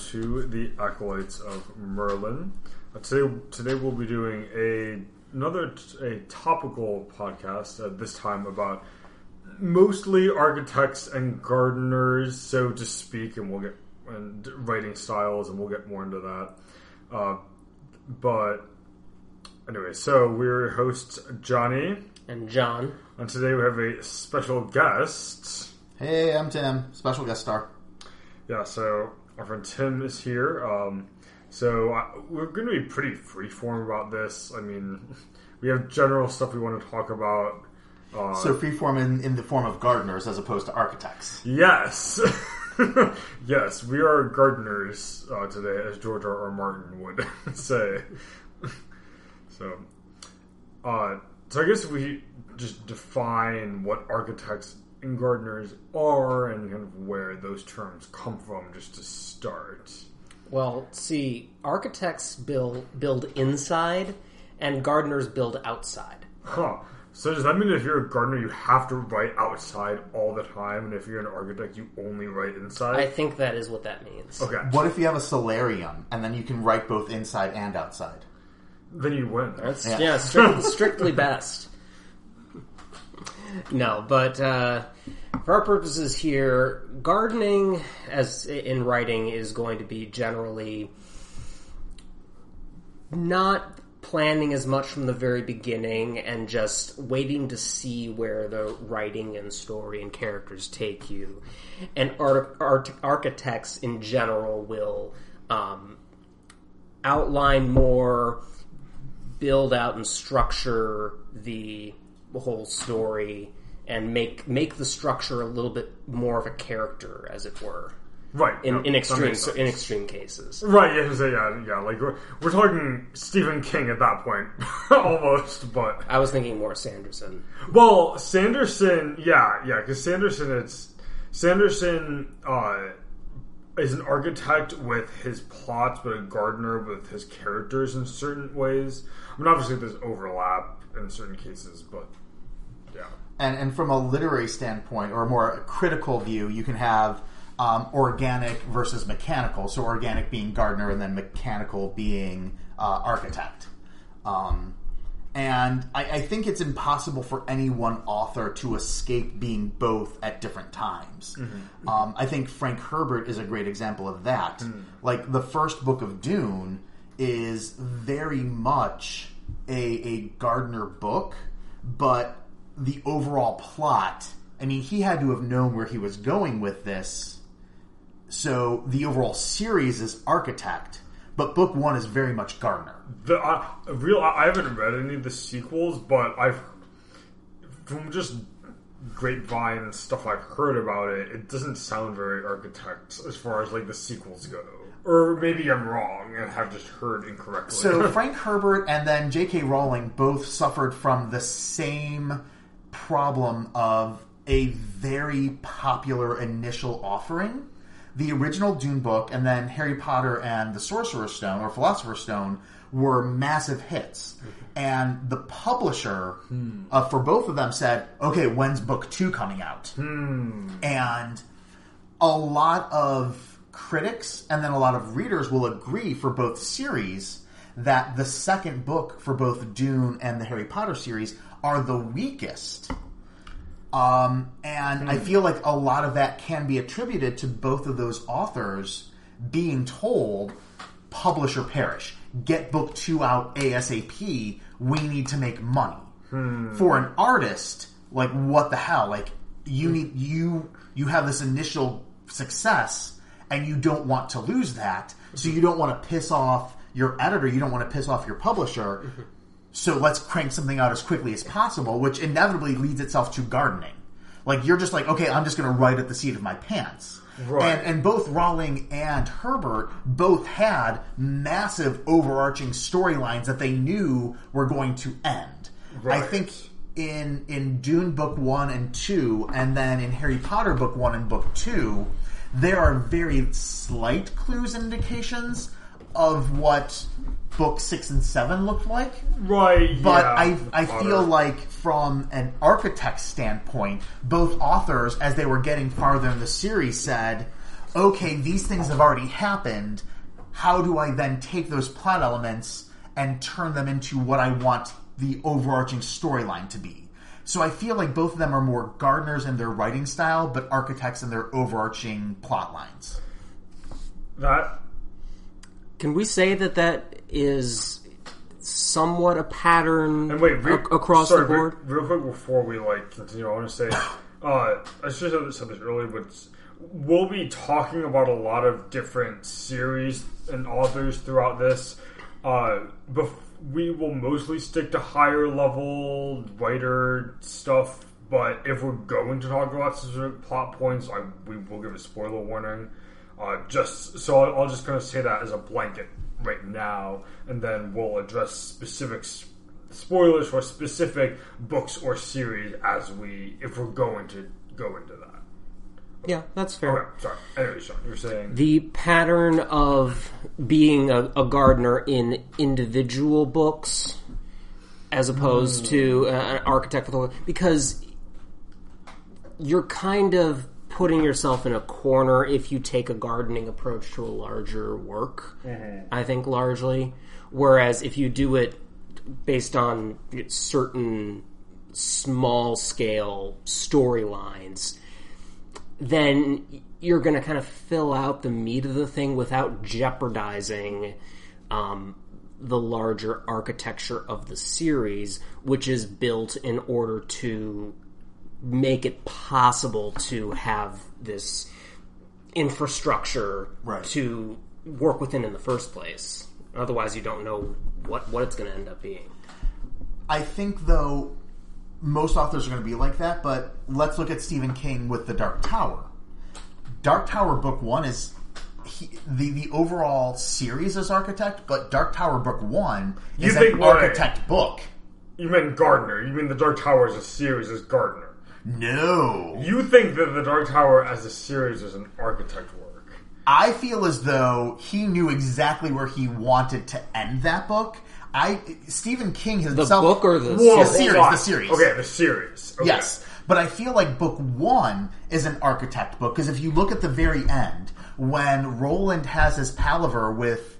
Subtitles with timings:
[0.00, 2.52] welcome to the Acolytes of Merlin.
[2.94, 5.00] Uh, today, today we'll be doing a
[5.34, 7.84] another a topical podcast.
[7.84, 8.84] Uh, this time about
[9.58, 13.76] mostly architects and gardeners, so to speak, and we'll get
[14.08, 16.50] and writing styles, and we'll get more into that.
[17.12, 17.36] Uh,
[18.08, 18.58] but
[19.68, 22.94] anyway, so we're your hosts Johnny, and John.
[23.18, 25.70] and today we have a special guest.
[25.98, 27.68] Hey, I'm Tim, special guest star.
[28.48, 30.64] Yeah, so our friend Tim is here.
[30.66, 31.08] Um,
[31.48, 34.52] so uh, we're going to be pretty freeform about this.
[34.56, 35.00] I mean,
[35.62, 37.62] we have general stuff we want to talk about.
[38.14, 41.40] Uh, So freeform in, in the form of gardeners as opposed to architects.
[41.44, 42.20] yes,
[43.46, 46.42] yes, we are gardeners uh, today, as George R.
[46.44, 46.50] R.
[46.50, 47.26] Martin would
[47.56, 48.02] say.
[49.48, 49.72] so,
[50.84, 51.16] uh,
[51.48, 52.24] so I guess we
[52.56, 58.72] just define what architects and gardeners are and kind of where those terms come from,
[58.72, 59.90] just to start.
[60.50, 64.14] Well, see, architects build build inside,
[64.60, 66.26] and gardeners build outside.
[66.42, 66.78] Huh.
[67.12, 70.44] So does that mean if you're a gardener, you have to write outside all the
[70.44, 73.00] time, and if you're an architect, you only write inside?
[73.00, 74.40] I think that is what that means.
[74.40, 77.74] okay, What if you have a solarium and then you can write both inside and
[77.76, 78.24] outside?
[78.92, 79.52] then you win.
[79.56, 79.98] That's Yeah.
[79.98, 81.68] yeah, strictly, strictly best.
[83.70, 84.84] No, but uh,
[85.44, 90.90] for our purposes here, gardening as in writing is going to be generally
[93.10, 98.76] not planning as much from the very beginning and just waiting to see where the
[98.82, 101.42] writing and story and characters take you.
[101.96, 105.14] And art, art, architects in general will
[105.48, 105.98] um,
[107.04, 108.42] outline more,
[109.38, 111.94] build out and structure the
[112.38, 113.50] whole story,
[113.88, 117.92] and make make the structure a little bit more of a character, as it were.
[118.32, 118.64] Right.
[118.64, 119.56] In, no, in extreme sense.
[119.56, 120.62] in extreme cases.
[120.64, 124.46] Right, yeah, so yeah, yeah, like we're, we're talking Stephen King at that point,
[124.90, 127.44] almost, but I was thinking more Sanderson.
[127.72, 130.94] well, Sanderson, yeah, yeah, because Sanderson, it's
[131.32, 132.90] Sanderson uh,
[133.80, 139.04] is an architect with his plots, but a gardener with his characters in certain ways.
[139.34, 142.08] I mean, obviously, there's overlap in certain cases, but
[142.94, 143.06] yeah,
[143.38, 147.22] And, and from a literary standpoint, or a more critical view, you can have
[147.58, 149.68] um, organic versus mechanical.
[149.68, 153.68] So organic being gardener, and then mechanical being uh, architect.
[154.24, 154.74] Um,
[155.34, 160.40] and I, I think it's impossible for any one author to escape being both at
[160.40, 161.36] different times.
[161.38, 161.56] Mm-hmm.
[161.56, 161.88] Mm-hmm.
[161.88, 164.58] Um, I think Frank Herbert is a great example of that.
[164.58, 164.80] Mm-hmm.
[165.02, 166.80] Like the first book of Dune
[167.16, 169.28] is very much
[169.68, 171.36] a, a Gardner book,
[171.84, 172.36] but
[172.76, 174.26] the overall plot.
[174.60, 177.38] I mean, he had to have known where he was going with this.
[178.28, 181.00] So the overall series is Architect,
[181.40, 182.96] but book one is very much Gardner.
[183.24, 184.20] the uh, real.
[184.20, 186.60] I haven't read any of the sequels, but I've
[187.86, 188.34] from just
[189.14, 191.28] grapevine and stuff I've heard about it.
[191.32, 194.62] It doesn't sound very architect as far as like the sequels go.
[195.04, 197.74] Or maybe I'm wrong and have just heard incorrectly.
[197.74, 199.62] So Frank Herbert and then J.K.
[199.62, 202.42] Rowling both suffered from the same
[202.90, 207.69] problem of a very popular initial offering.
[208.20, 212.58] The original Dune book and then Harry Potter and the Sorcerer's Stone or Philosopher's Stone
[212.92, 214.34] were massive hits.
[214.76, 216.36] And the publisher
[216.90, 219.94] uh, for both of them said, okay, when's book two coming out?
[220.82, 221.40] And
[222.20, 227.40] a lot of critics and then a lot of readers will agree for both series
[227.78, 232.92] that the second book for both Dune and the Harry Potter series are the weakest.
[233.92, 235.24] Um, and I mm-hmm.
[235.24, 239.10] feel like a lot of that can be attributed to both of those authors
[239.50, 240.52] being told,
[241.10, 242.14] publish or perish.
[242.44, 244.60] Get book two out ASAP.
[244.78, 245.96] We need to make money.
[246.30, 246.74] Hmm.
[246.74, 249.08] For an artist, like what the hell?
[249.08, 249.30] Like
[249.64, 249.94] you hmm.
[249.94, 253.20] need you you have this initial success
[253.50, 255.12] and you don't want to lose that.
[255.34, 255.56] So hmm.
[255.56, 258.36] you don't want to piss off your editor, you don't want to piss off your
[258.36, 259.02] publisher.
[259.04, 259.22] Mm-hmm.
[259.72, 263.94] So let's crank something out as quickly as possible, which inevitably leads itself to gardening.
[264.44, 266.54] Like you're just like, okay, I'm just going to write at the seat of my
[266.54, 267.20] pants.
[267.46, 267.78] Right.
[267.78, 274.66] And, and both Rowling and Herbert both had massive overarching storylines that they knew were
[274.66, 275.70] going to end.
[276.06, 276.52] I think
[276.96, 281.28] in in Dune book one and two, and then in Harry Potter book one and
[281.28, 282.06] book two,
[282.54, 285.70] there are very slight clues and indications
[286.14, 287.06] of what
[287.58, 289.12] book six and seven looked like.
[289.38, 290.34] right, But yeah,
[290.72, 291.04] I, I Potter.
[291.04, 296.46] feel like from an architect's standpoint, both authors, as they were getting farther in the
[296.46, 297.46] series, said,
[297.94, 300.02] okay, these things have already happened.
[300.52, 304.92] How do I then take those plot elements and turn them into what I want
[305.18, 307.08] the overarching storyline to be?
[307.44, 310.68] So I feel like both of them are more gardeners in their writing style, but
[310.70, 313.20] architects in their overarching plot lines.
[314.38, 314.79] That
[316.00, 318.00] Can we say that that is
[318.60, 321.76] somewhat a pattern and wait re- ac- across sorry, the board?
[321.84, 323.90] re- real quick before we like continue, I want to say
[324.42, 326.24] uh, I should have said this earlier, but
[326.80, 332.00] we'll be talking about a lot of different series and authors throughout this.
[332.42, 332.80] Uh,
[333.12, 333.34] bef-
[333.70, 339.74] we will mostly stick to higher level writer stuff, but if we're going to talk
[339.74, 342.88] about specific plot points, I, we will give a spoiler warning.
[343.40, 346.08] Uh, just so I'll, I'll just kind of say that as a blanket
[346.42, 349.46] right now, and then we'll address specific s-
[349.90, 355.26] spoilers for specific books or series as we if we're going to go into that.
[356.26, 356.98] Yeah, that's fair.
[356.98, 357.36] Okay, sorry.
[357.56, 360.30] Anyway, Sean, you were saying The pattern of
[360.66, 364.18] being a, a gardener in individual books
[365.12, 368.04] as opposed to uh, an architect for the because
[369.58, 370.66] you're kind of
[371.00, 375.56] putting yourself in a corner if you take a gardening approach to a larger work.
[376.12, 377.14] I think largely,
[377.50, 378.78] whereas if you do it
[379.46, 380.18] based on
[380.48, 381.42] certain
[381.92, 384.98] small scale storylines,
[385.98, 386.66] then
[387.00, 391.14] you're going to kind of fill out the meat of the thing without jeopardizing
[391.70, 392.14] um,
[392.60, 397.94] the larger architecture of the series, which is built in order to
[398.62, 401.70] make it possible to have this
[402.54, 404.04] infrastructure Right.
[404.04, 406.46] to work within in the first place.
[406.74, 407.74] Otherwise, you don't know
[408.06, 409.30] what, what it's going to end up being.
[410.28, 411.36] I think though
[412.00, 415.26] most authors are going to be like that, but let's look at Stephen King with
[415.26, 416.04] The Dark Tower.
[417.02, 418.34] Dark Tower book 1 is
[418.84, 423.74] he, the the overall series is architect, but Dark Tower book 1 You is think
[423.74, 423.96] an what?
[423.96, 424.80] architect book.
[425.36, 426.22] you mean Gardner.
[426.26, 428.29] You mean the Dark Tower as a series is Gardner.
[428.64, 429.60] No.
[429.64, 433.12] You think that the Dark Tower as a series is an architect work?
[433.46, 437.96] I feel as though he knew exactly where he wanted to end that book.
[438.32, 440.90] I Stephen King himself The himself book or the Whoa, The series?
[440.96, 441.32] series, hold on.
[441.32, 441.70] the series.
[441.70, 442.76] Okay, the series.
[442.78, 442.86] Okay.
[442.86, 446.92] Yes, but I feel like book one is an architect book because if you look
[446.92, 450.76] at the very end, when Roland has his palaver with,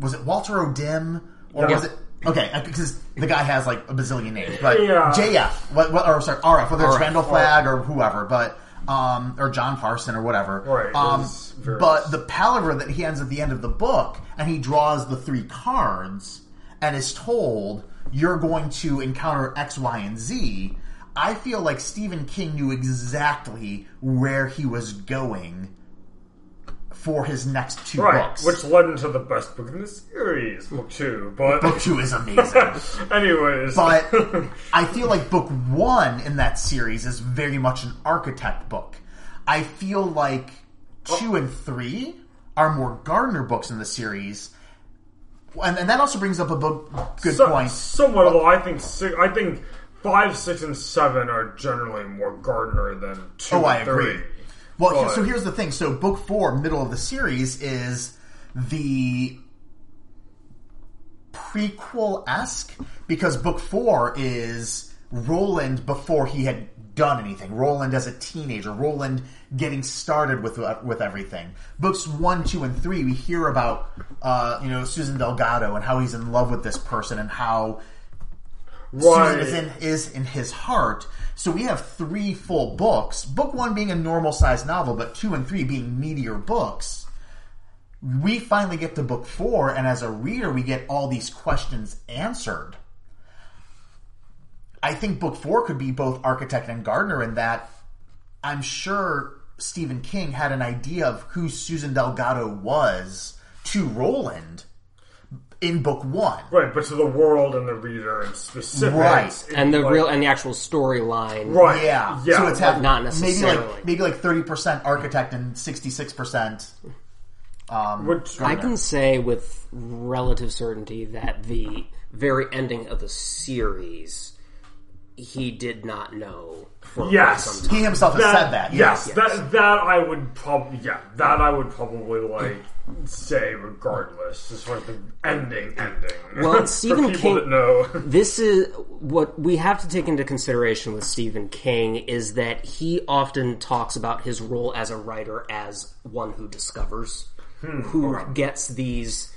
[0.00, 1.20] was it Walter O'Dim
[1.52, 1.74] or Yeah.
[1.74, 1.92] was it?
[2.26, 5.12] Okay, because the guy has like a bazillion names, but Yeah.
[5.14, 7.00] JF, what, what, or sorry, RF, whether it's RF.
[7.00, 8.58] Randall Flagg or whoever, but
[8.88, 10.60] um, or John Farson or whatever.
[10.60, 11.26] Right, Um,
[11.78, 15.08] but the palaver that he ends at the end of the book, and he draws
[15.08, 16.40] the three cards,
[16.82, 20.76] and is told you're going to encounter X, Y, and Z.
[21.16, 25.74] I feel like Stephen King knew exactly where he was going
[27.00, 28.44] for his next two Right, books.
[28.44, 31.32] which led into the best book in the series, book two.
[31.36, 32.62] But book two is amazing.
[33.10, 34.06] anyways, But
[34.72, 38.96] I feel like book one in that series is very much an architect book.
[39.46, 40.50] I feel like
[41.08, 41.16] oh.
[41.18, 42.16] two and three
[42.54, 44.50] are more Gardner books in the series.
[45.62, 46.92] And, and that also brings up a book,
[47.22, 47.70] good so, point.
[47.70, 48.26] somewhat.
[48.26, 48.80] Although I think
[49.18, 49.62] I think
[50.02, 53.56] five, six, and seven are generally more Gardner than two.
[53.56, 54.20] Oh, I and agree.
[54.80, 55.70] Well, But- so here's the thing.
[55.70, 58.16] So book four, middle of the series, is
[58.54, 59.38] the
[61.32, 62.74] prequel esque
[63.06, 67.54] because book four is Roland before he had done anything.
[67.54, 68.72] Roland as a teenager.
[68.72, 69.22] Roland
[69.56, 71.52] getting started with with everything.
[71.78, 73.90] Books one, two, and three, we hear about
[74.22, 77.80] uh, you know Susan Delgado and how he's in love with this person and how
[78.92, 79.40] Right.
[79.40, 81.06] Susan is in is in his heart.
[81.34, 83.24] So we have three full books.
[83.24, 87.06] Book one being a normal sized novel, but two and three being meteor books.
[88.02, 91.96] We finally get to book four, and as a reader, we get all these questions
[92.08, 92.76] answered.
[94.82, 97.70] I think book four could be both architect and gardener in that
[98.42, 104.64] I'm sure Stephen King had an idea of who Susan Delgado was to Roland
[105.60, 106.42] in book one.
[106.50, 109.44] Right, but to the world and the reader and specifics, Right.
[109.58, 111.54] and the like- real and the actual storyline.
[111.54, 112.20] right, Yeah.
[112.24, 113.66] yeah, So it's like- have Not maybe necessarily.
[113.68, 116.70] like maybe like thirty percent architect and sixty six percent.
[117.68, 124.32] Um, which I can say with relative certainty that the very ending of the series,
[125.16, 127.44] he did not know for Yes.
[127.44, 127.76] some time.
[127.78, 128.72] he himself has that, said that.
[128.74, 129.14] Yes, Yes.
[129.16, 132.56] that that I would probably yeah that I would probably like
[133.04, 136.10] say regardless as far as the ending ending.
[136.36, 137.84] Well, Stephen King- know.
[137.94, 143.00] this is what we have to take into consideration with Stephen King is that he
[143.08, 147.28] often talks about his role as a writer as one who discovers,
[147.60, 149.32] hmm, who gets these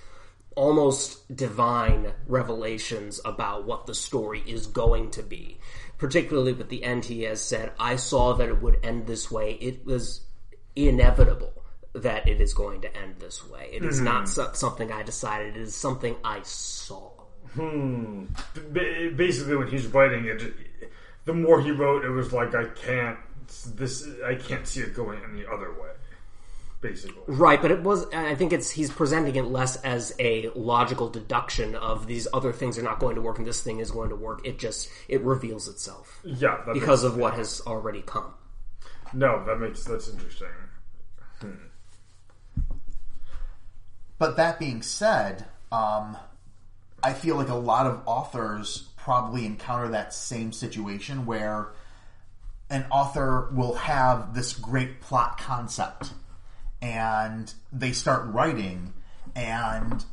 [0.55, 5.57] almost divine revelations about what the story is going to be.
[5.97, 9.53] Particularly with the end, he has said, I saw that it would end this way.
[9.53, 10.21] It was
[10.75, 11.62] inevitable
[11.93, 13.69] that it is going to end this way.
[13.71, 14.25] It is not hmm.
[14.25, 17.11] so- something I decided, it is something I saw.
[17.53, 18.25] Hmm.
[18.71, 20.41] Ba- Basically, when he's writing it,
[21.25, 23.17] the more he wrote, it was like I can't
[23.75, 25.89] this I can't see it going any other way.
[26.81, 28.05] Basically, Right, but it was.
[28.13, 32.77] I think it's he's presenting it less as a logical deduction of these other things
[32.77, 34.45] are not going to work and this thing is going to work.
[34.45, 38.33] It just it reveals itself yeah, that because of what has already come.
[39.13, 40.49] no, that makes that's interesting.
[41.39, 41.51] Hmm.
[44.23, 46.15] But that being said, um,
[47.03, 51.73] I feel like a lot of authors probably encounter that same situation where
[52.69, 56.13] an author will have this great plot concept
[56.81, 58.93] and they start writing
[59.35, 60.05] and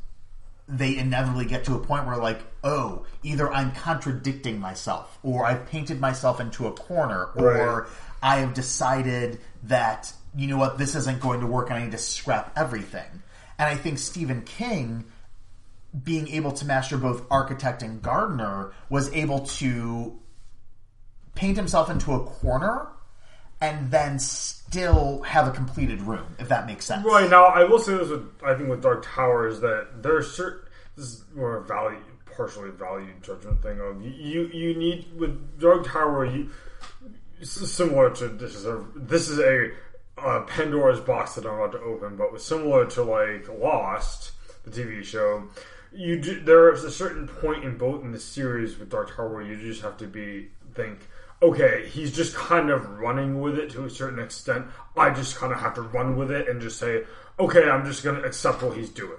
[0.66, 5.66] they inevitably get to a point where like oh either i'm contradicting myself or i've
[5.68, 7.90] painted myself into a corner or Right.
[8.22, 11.92] i have decided that you know what this isn't going to work and i need
[11.92, 13.19] to scrap everything
[13.60, 15.04] and i think stephen king
[16.04, 20.18] being able to master both architect and gardener was able to
[21.34, 22.88] paint himself into a corner
[23.60, 27.04] and then still have a completed room if that makes sense.
[27.04, 30.16] Right now, I will say this with I think with Dark Tower is that there
[30.16, 35.60] are certain this is more value partially value judgment thing of you, you need with
[35.60, 36.50] Dark Tower you
[37.42, 39.70] similar to this is a this is a
[40.24, 44.32] uh, Pandora's box that I'm about to open, but was similar to like Lost,
[44.64, 45.48] the TV show.
[45.92, 49.28] You do, there is a certain point in both in the series with Dark Tower
[49.28, 51.00] where you just have to be think.
[51.42, 54.66] Okay, he's just kind of running with it to a certain extent.
[54.96, 57.04] I just kind of have to run with it and just say,
[57.38, 59.18] okay, I'm just going to accept what he's doing.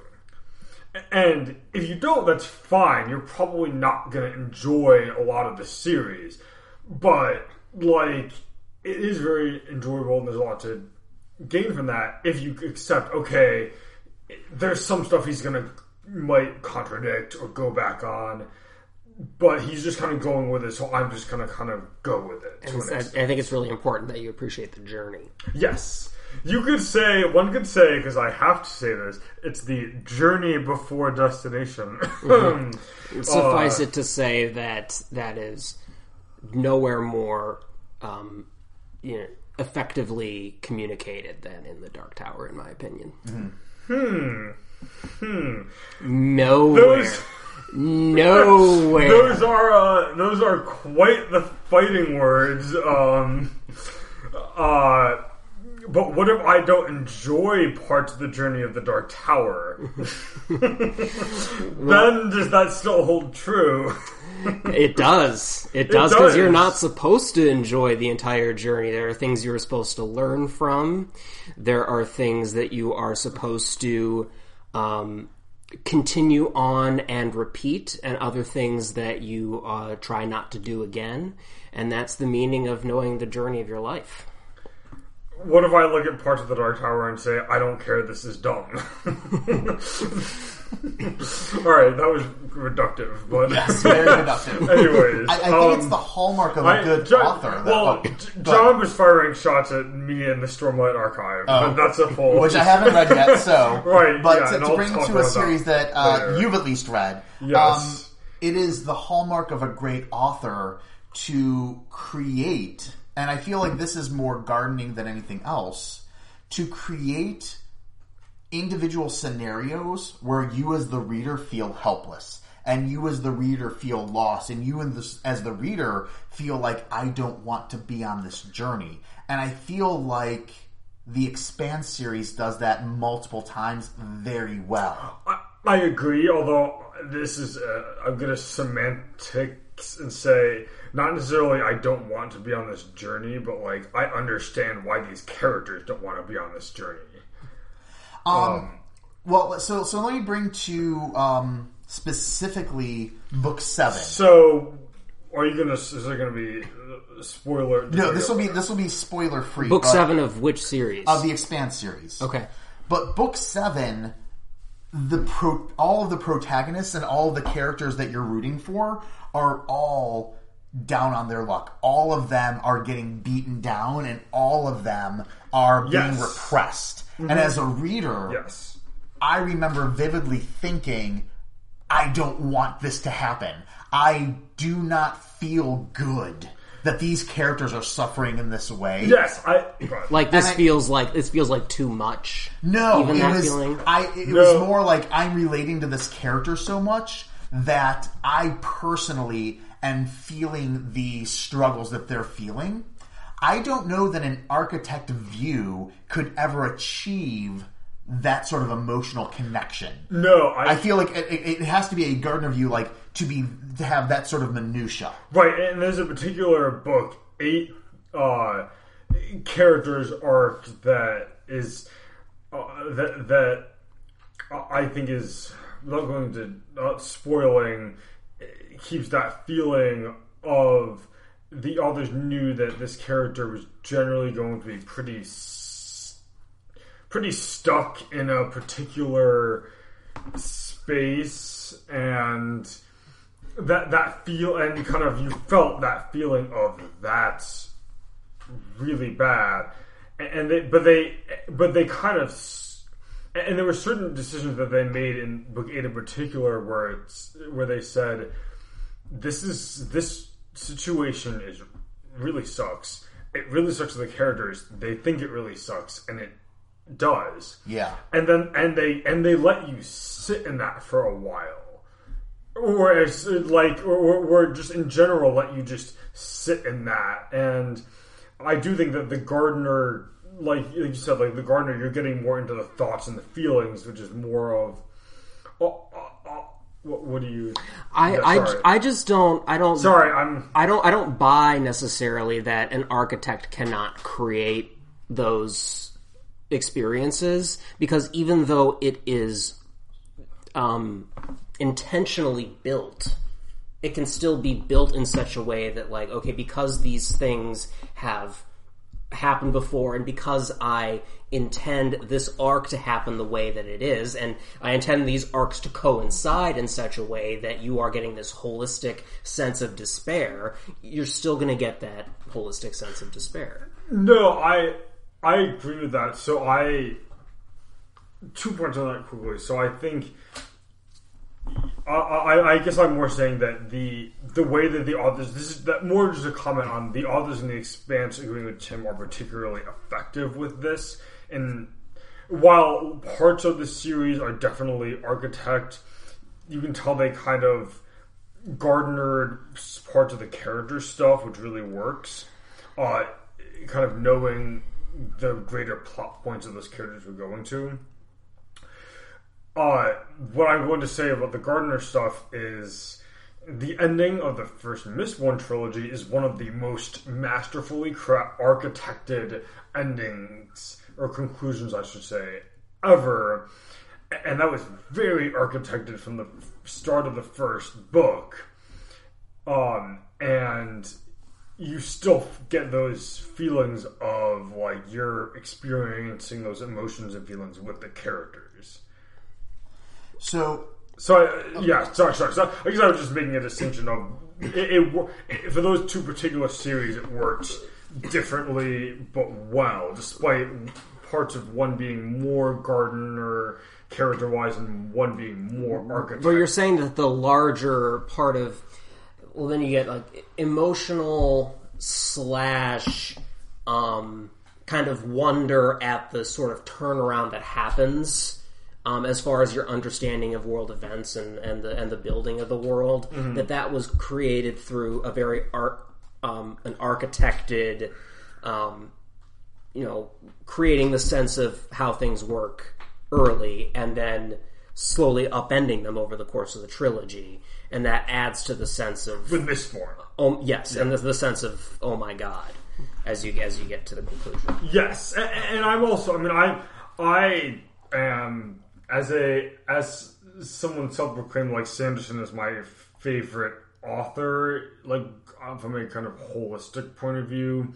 [1.12, 3.10] And if you don't, that's fine.
[3.10, 6.38] You're probably not going to enjoy a lot of the series.
[6.88, 8.32] But, like,
[8.84, 10.90] it is very enjoyable and there's a lot to
[11.48, 13.72] gain from that if you accept, okay,
[14.52, 15.70] there's some stuff he's going to
[16.08, 18.48] might contradict or go back on.
[19.38, 22.26] But he's just kind of going with it, so I'm just gonna kind of go
[22.28, 22.68] with it.
[22.68, 23.24] to I.
[23.24, 25.30] I think it's really important that you appreciate the journey.
[25.54, 26.10] Yes.
[26.44, 30.58] You could say, one could say, because I have to say this, it's the journey
[30.58, 32.00] before destination.
[33.22, 35.78] Suffice Uh, it to say that that is
[36.54, 37.60] nowhere more
[38.02, 38.48] um,
[39.02, 39.28] you know,
[39.62, 43.14] effectively communicated than in the Dark Tower, in my opinion.
[43.88, 44.50] Hmm.
[45.20, 45.62] Hmm.
[46.02, 47.04] Nowhere.
[47.04, 47.24] Those,
[47.74, 49.10] Nowhere.
[49.10, 52.76] those are uh, those are quite the fighting words.
[52.76, 53.52] Um,
[54.56, 55.18] uh,
[55.88, 59.80] but what if I don't enjoy parts of the journey of the Dark Tower?
[60.50, 63.96] then does that still hold true?
[64.66, 65.70] It does.
[65.74, 68.92] It does because you're not supposed to enjoy the entire journey.
[68.92, 71.12] There are things you're supposed to learn from.
[71.58, 74.32] There are things that you are supposed to
[74.74, 75.30] um,
[75.86, 81.36] continue on and repeat, and other things that you uh, try not to do again.
[81.74, 84.28] And that's the meaning of knowing the journey of your life.
[85.44, 88.04] What if I look at parts of the Dark Tower and say, I don't care,
[88.04, 88.80] this is dumb?
[90.82, 93.50] Alright, that was reductive, but.
[93.52, 94.70] Yes, very reductive.
[94.78, 95.30] Anyways.
[95.30, 97.52] I, I think um, it's the hallmark of a I- good John, author.
[97.52, 102.00] That, Well, oh, John was firing shots at me in the Stormlight Archive, but that's
[102.00, 102.40] a whole.
[102.40, 103.40] which I haven't read yet.
[103.40, 106.64] So, Right, But yeah, to, to bring to a series that that uh, you've at
[106.64, 108.06] least read, Yes.
[108.10, 110.80] um, it is the hallmark of a great author
[111.14, 116.02] to create, and I feel like this is more gardening than anything else,
[116.52, 117.58] to create
[118.52, 124.06] individual scenarios where you as the reader feel helpless and you as the reader feel
[124.06, 128.24] lost and you and as the reader feel like I don't want to be on
[128.24, 129.00] this journey.
[129.28, 130.52] And I feel like
[131.08, 135.22] the Expanse series does that multiple times very well.
[135.26, 141.62] I, I agree, although this is, uh, I'm going to semantics and say, not necessarily
[141.62, 145.84] I don't want to be on this journey, but like, I understand why these characters
[145.88, 147.00] don't want to be on this journey.
[148.26, 154.00] Well, so so let me bring to um, specifically book seven.
[154.00, 154.78] So,
[155.36, 157.90] are you going to, is there going to be uh, spoiler?
[157.90, 159.68] No, this will be this will be spoiler free.
[159.68, 161.06] Book seven of which series?
[161.08, 162.22] of the Expanse series.
[162.22, 162.48] okay.
[162.90, 164.14] But book seven,
[164.92, 169.02] the pro, all of the protagonists and all of the characters that you're rooting for
[169.34, 170.36] are all
[170.86, 171.78] down on their luck.
[171.82, 176.36] All of them are getting beaten down, and all of them are being Yes.
[177.24, 177.32] Repressed.
[177.32, 177.48] And mm-hmm.
[177.48, 178.78] as a reader, Yes.
[179.22, 181.30] I remember vividly thinking,
[181.90, 183.56] I don't want this to happen.
[183.94, 186.50] I do not feel good
[186.84, 189.06] that these characters are suffering in this way.
[189.06, 189.66] Yes, I.
[190.10, 192.50] Like this And I- feels like this feels like too much.
[192.64, 193.80] No, Even it that was feeling?
[193.86, 194.42] I it No.
[194.60, 200.94] was more like I'm relating to this character so much that I personally am feeling
[200.94, 202.84] the struggles that they're feeling.
[203.42, 207.66] I don't know that an architect view could ever achieve
[208.08, 209.94] that sort of emotional connection.
[210.10, 213.26] No, I, I feel like it, it has to be a Gardner view, like to
[213.26, 213.46] be
[213.78, 215.14] to have that sort of minutia.
[215.32, 217.74] Right, and there's a particular book, eight
[218.14, 218.68] uh,
[219.46, 221.90] characters arc that is
[222.52, 223.68] uh, that that
[224.70, 227.98] I think is not going to not spoiling
[228.84, 231.08] keeps that feeling of
[231.52, 235.24] the authors knew that this character was generally going to be pretty
[237.10, 239.70] pretty stuck in a particular
[240.36, 242.78] space and
[243.58, 247.72] that that feel and kind of you felt that feeling of that's
[248.80, 249.72] really bad.
[250.20, 251.18] And, they but they
[251.50, 252.30] but they kind of
[253.34, 257.36] and there were certain decisions that they made in book eight in particular where it's
[257.52, 258.32] where they said
[259.10, 261.62] this is this situation is
[262.16, 263.08] really sucks.
[263.34, 264.66] It really sucks to the characters.
[264.70, 266.32] They think it really sucks and it
[266.98, 267.58] does.
[267.66, 267.96] Yeah.
[268.12, 271.58] and then and they and they let you sit in that for a while.
[272.56, 277.30] Or like or, or, or just in general let you just sit in that.
[277.32, 277.82] And
[278.46, 282.24] i do think that the gardener like, like you said like the gardener you're getting
[282.24, 284.82] more into the thoughts and the feelings which is more of
[285.60, 286.50] oh, oh, oh,
[286.84, 287.54] what, what do you
[287.94, 288.76] I, Yeah, I.
[288.76, 292.86] I just don't I don't sorry i'm I don't I don't buy necessarily that an
[292.90, 294.78] architect cannot create
[295.10, 295.92] those
[296.52, 299.56] experiences because even though it is
[300.54, 301.10] um,
[301.60, 303.16] intentionally built,
[303.82, 307.68] it can still be built in such a way that like okay because these things
[307.96, 308.44] have
[309.12, 314.16] happened before and because I intend this arc to happen the way that it is
[314.16, 318.16] and I intend these arcs to coincide in such a way that you are getting
[318.16, 323.70] this holistic sense of despair you're still going to get that holistic sense of despair
[323.90, 324.76] No, I
[325.24, 326.16] I agree with that.
[326.16, 326.96] So I
[328.34, 329.40] two points on that quickly.
[329.40, 330.14] So I think
[331.88, 335.52] I, I, I guess I'm more saying that the the way that the authors this
[335.52, 338.88] is that more just a comment on the authors in the Expanse agreeing with Tim
[338.88, 341.02] are particularly effective with this.
[341.32, 341.68] And
[342.28, 345.80] while parts of the series are definitely architect,
[346.48, 347.82] you can tell they kind of
[348.58, 349.40] garnered
[349.92, 352.26] parts of the character stuff, which really works.
[352.78, 353.04] Uh,
[353.68, 354.64] kind of knowing
[355.20, 357.80] the greater plot points of those characters we're going to.
[359.56, 359.94] Uh,
[360.34, 363.02] what I'm going to say about the Gardner stuff is
[363.48, 369.44] the ending of the first Mistborn trilogy is one of the most masterfully cra- architected
[369.76, 372.42] endings or conclusions, I should say,
[372.84, 373.50] ever.
[374.26, 376.28] And that was very architected from the
[376.66, 378.46] start of the first book.
[379.48, 380.92] Um, and
[381.58, 387.90] you still get those feelings of like you're experiencing those emotions and feelings with the
[387.90, 388.80] characters.
[390.18, 392.34] So So I, yeah, sorry, sorry.
[392.34, 395.52] So I guess I was just making a distinction of it, it, it.
[395.52, 397.52] For those two particular series, it worked
[398.10, 400.48] differently but well, despite
[401.10, 406.24] parts of one being more Gardner character wise and one being more archetype.
[406.24, 408.62] but you're saying that the larger part of
[409.34, 413.18] well then you get like emotional slash
[413.68, 414.32] um,
[414.66, 418.42] kind of wonder at the sort of turnaround that happens
[418.86, 422.40] um, as far as your understanding of world events and, and the and the building
[422.40, 425.86] of the world that that was created through a very art
[426.24, 427.92] um, an architected
[428.44, 428.92] um,
[429.74, 430.10] you know
[430.46, 432.76] creating the sense of how things work
[433.12, 434.38] early and then
[434.74, 439.06] slowly upending them over the course of the trilogy and that adds to the sense
[439.08, 439.94] of with Mistborn.
[440.18, 442.52] oh yes and the, the sense of oh my god
[443.06, 446.18] as you as you get to the conclusion Yes, a- a- and I'm also.
[446.18, 446.62] I mean, I
[447.00, 447.60] I
[447.94, 452.62] am as a as someone self-proclaimed like Sanderson is my
[453.00, 455.06] favorite author, like
[455.42, 457.74] uh, from a kind of holistic point of view.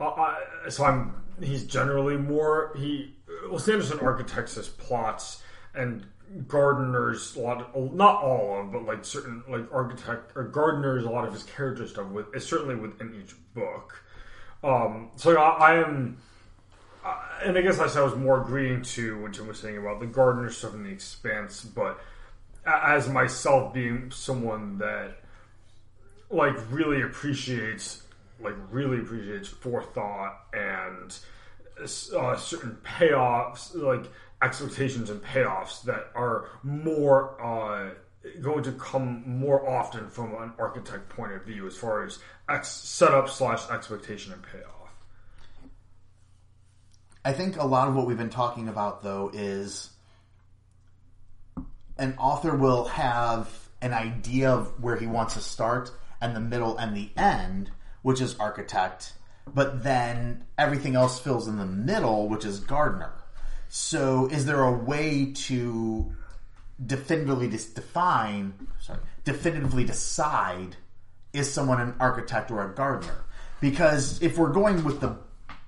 [0.00, 3.14] Uh, I, so I'm he's generally more he
[3.48, 5.42] well, Sanderson architects his plots
[5.74, 6.06] and
[6.46, 11.26] gardeners a lot, not all of, but like certain like architect or gardeners a lot
[11.26, 14.02] of his character stuff with is certainly within each book.
[14.62, 16.18] Um, so I, I am,
[17.04, 20.06] uh, and I guess I was more agreeing to what Jim was saying about the
[20.06, 22.00] Gardner stuff in the Expanse, but
[22.66, 25.17] as myself being someone that
[26.30, 28.02] like really appreciates
[28.40, 31.18] like really appreciates forethought and
[31.82, 34.10] uh, certain payoffs like
[34.42, 37.90] expectations and payoffs that are more uh,
[38.40, 42.68] going to come more often from an architect point of view as far as ex-
[42.68, 44.74] setup slash expectation and payoff.
[47.24, 49.90] I think a lot of what we've been talking about, though, is
[51.98, 53.50] an author will have
[53.82, 57.70] an idea of where he wants to start and the middle and the end,
[58.02, 59.12] which is architect,
[59.54, 63.12] but then everything else fills in the middle, which is gardener.
[63.68, 66.12] So, is there a way to
[66.84, 70.76] definitively define, sorry, definitively decide
[71.32, 73.24] is someone an architect or a gardener?
[73.60, 75.16] Because if we're going with the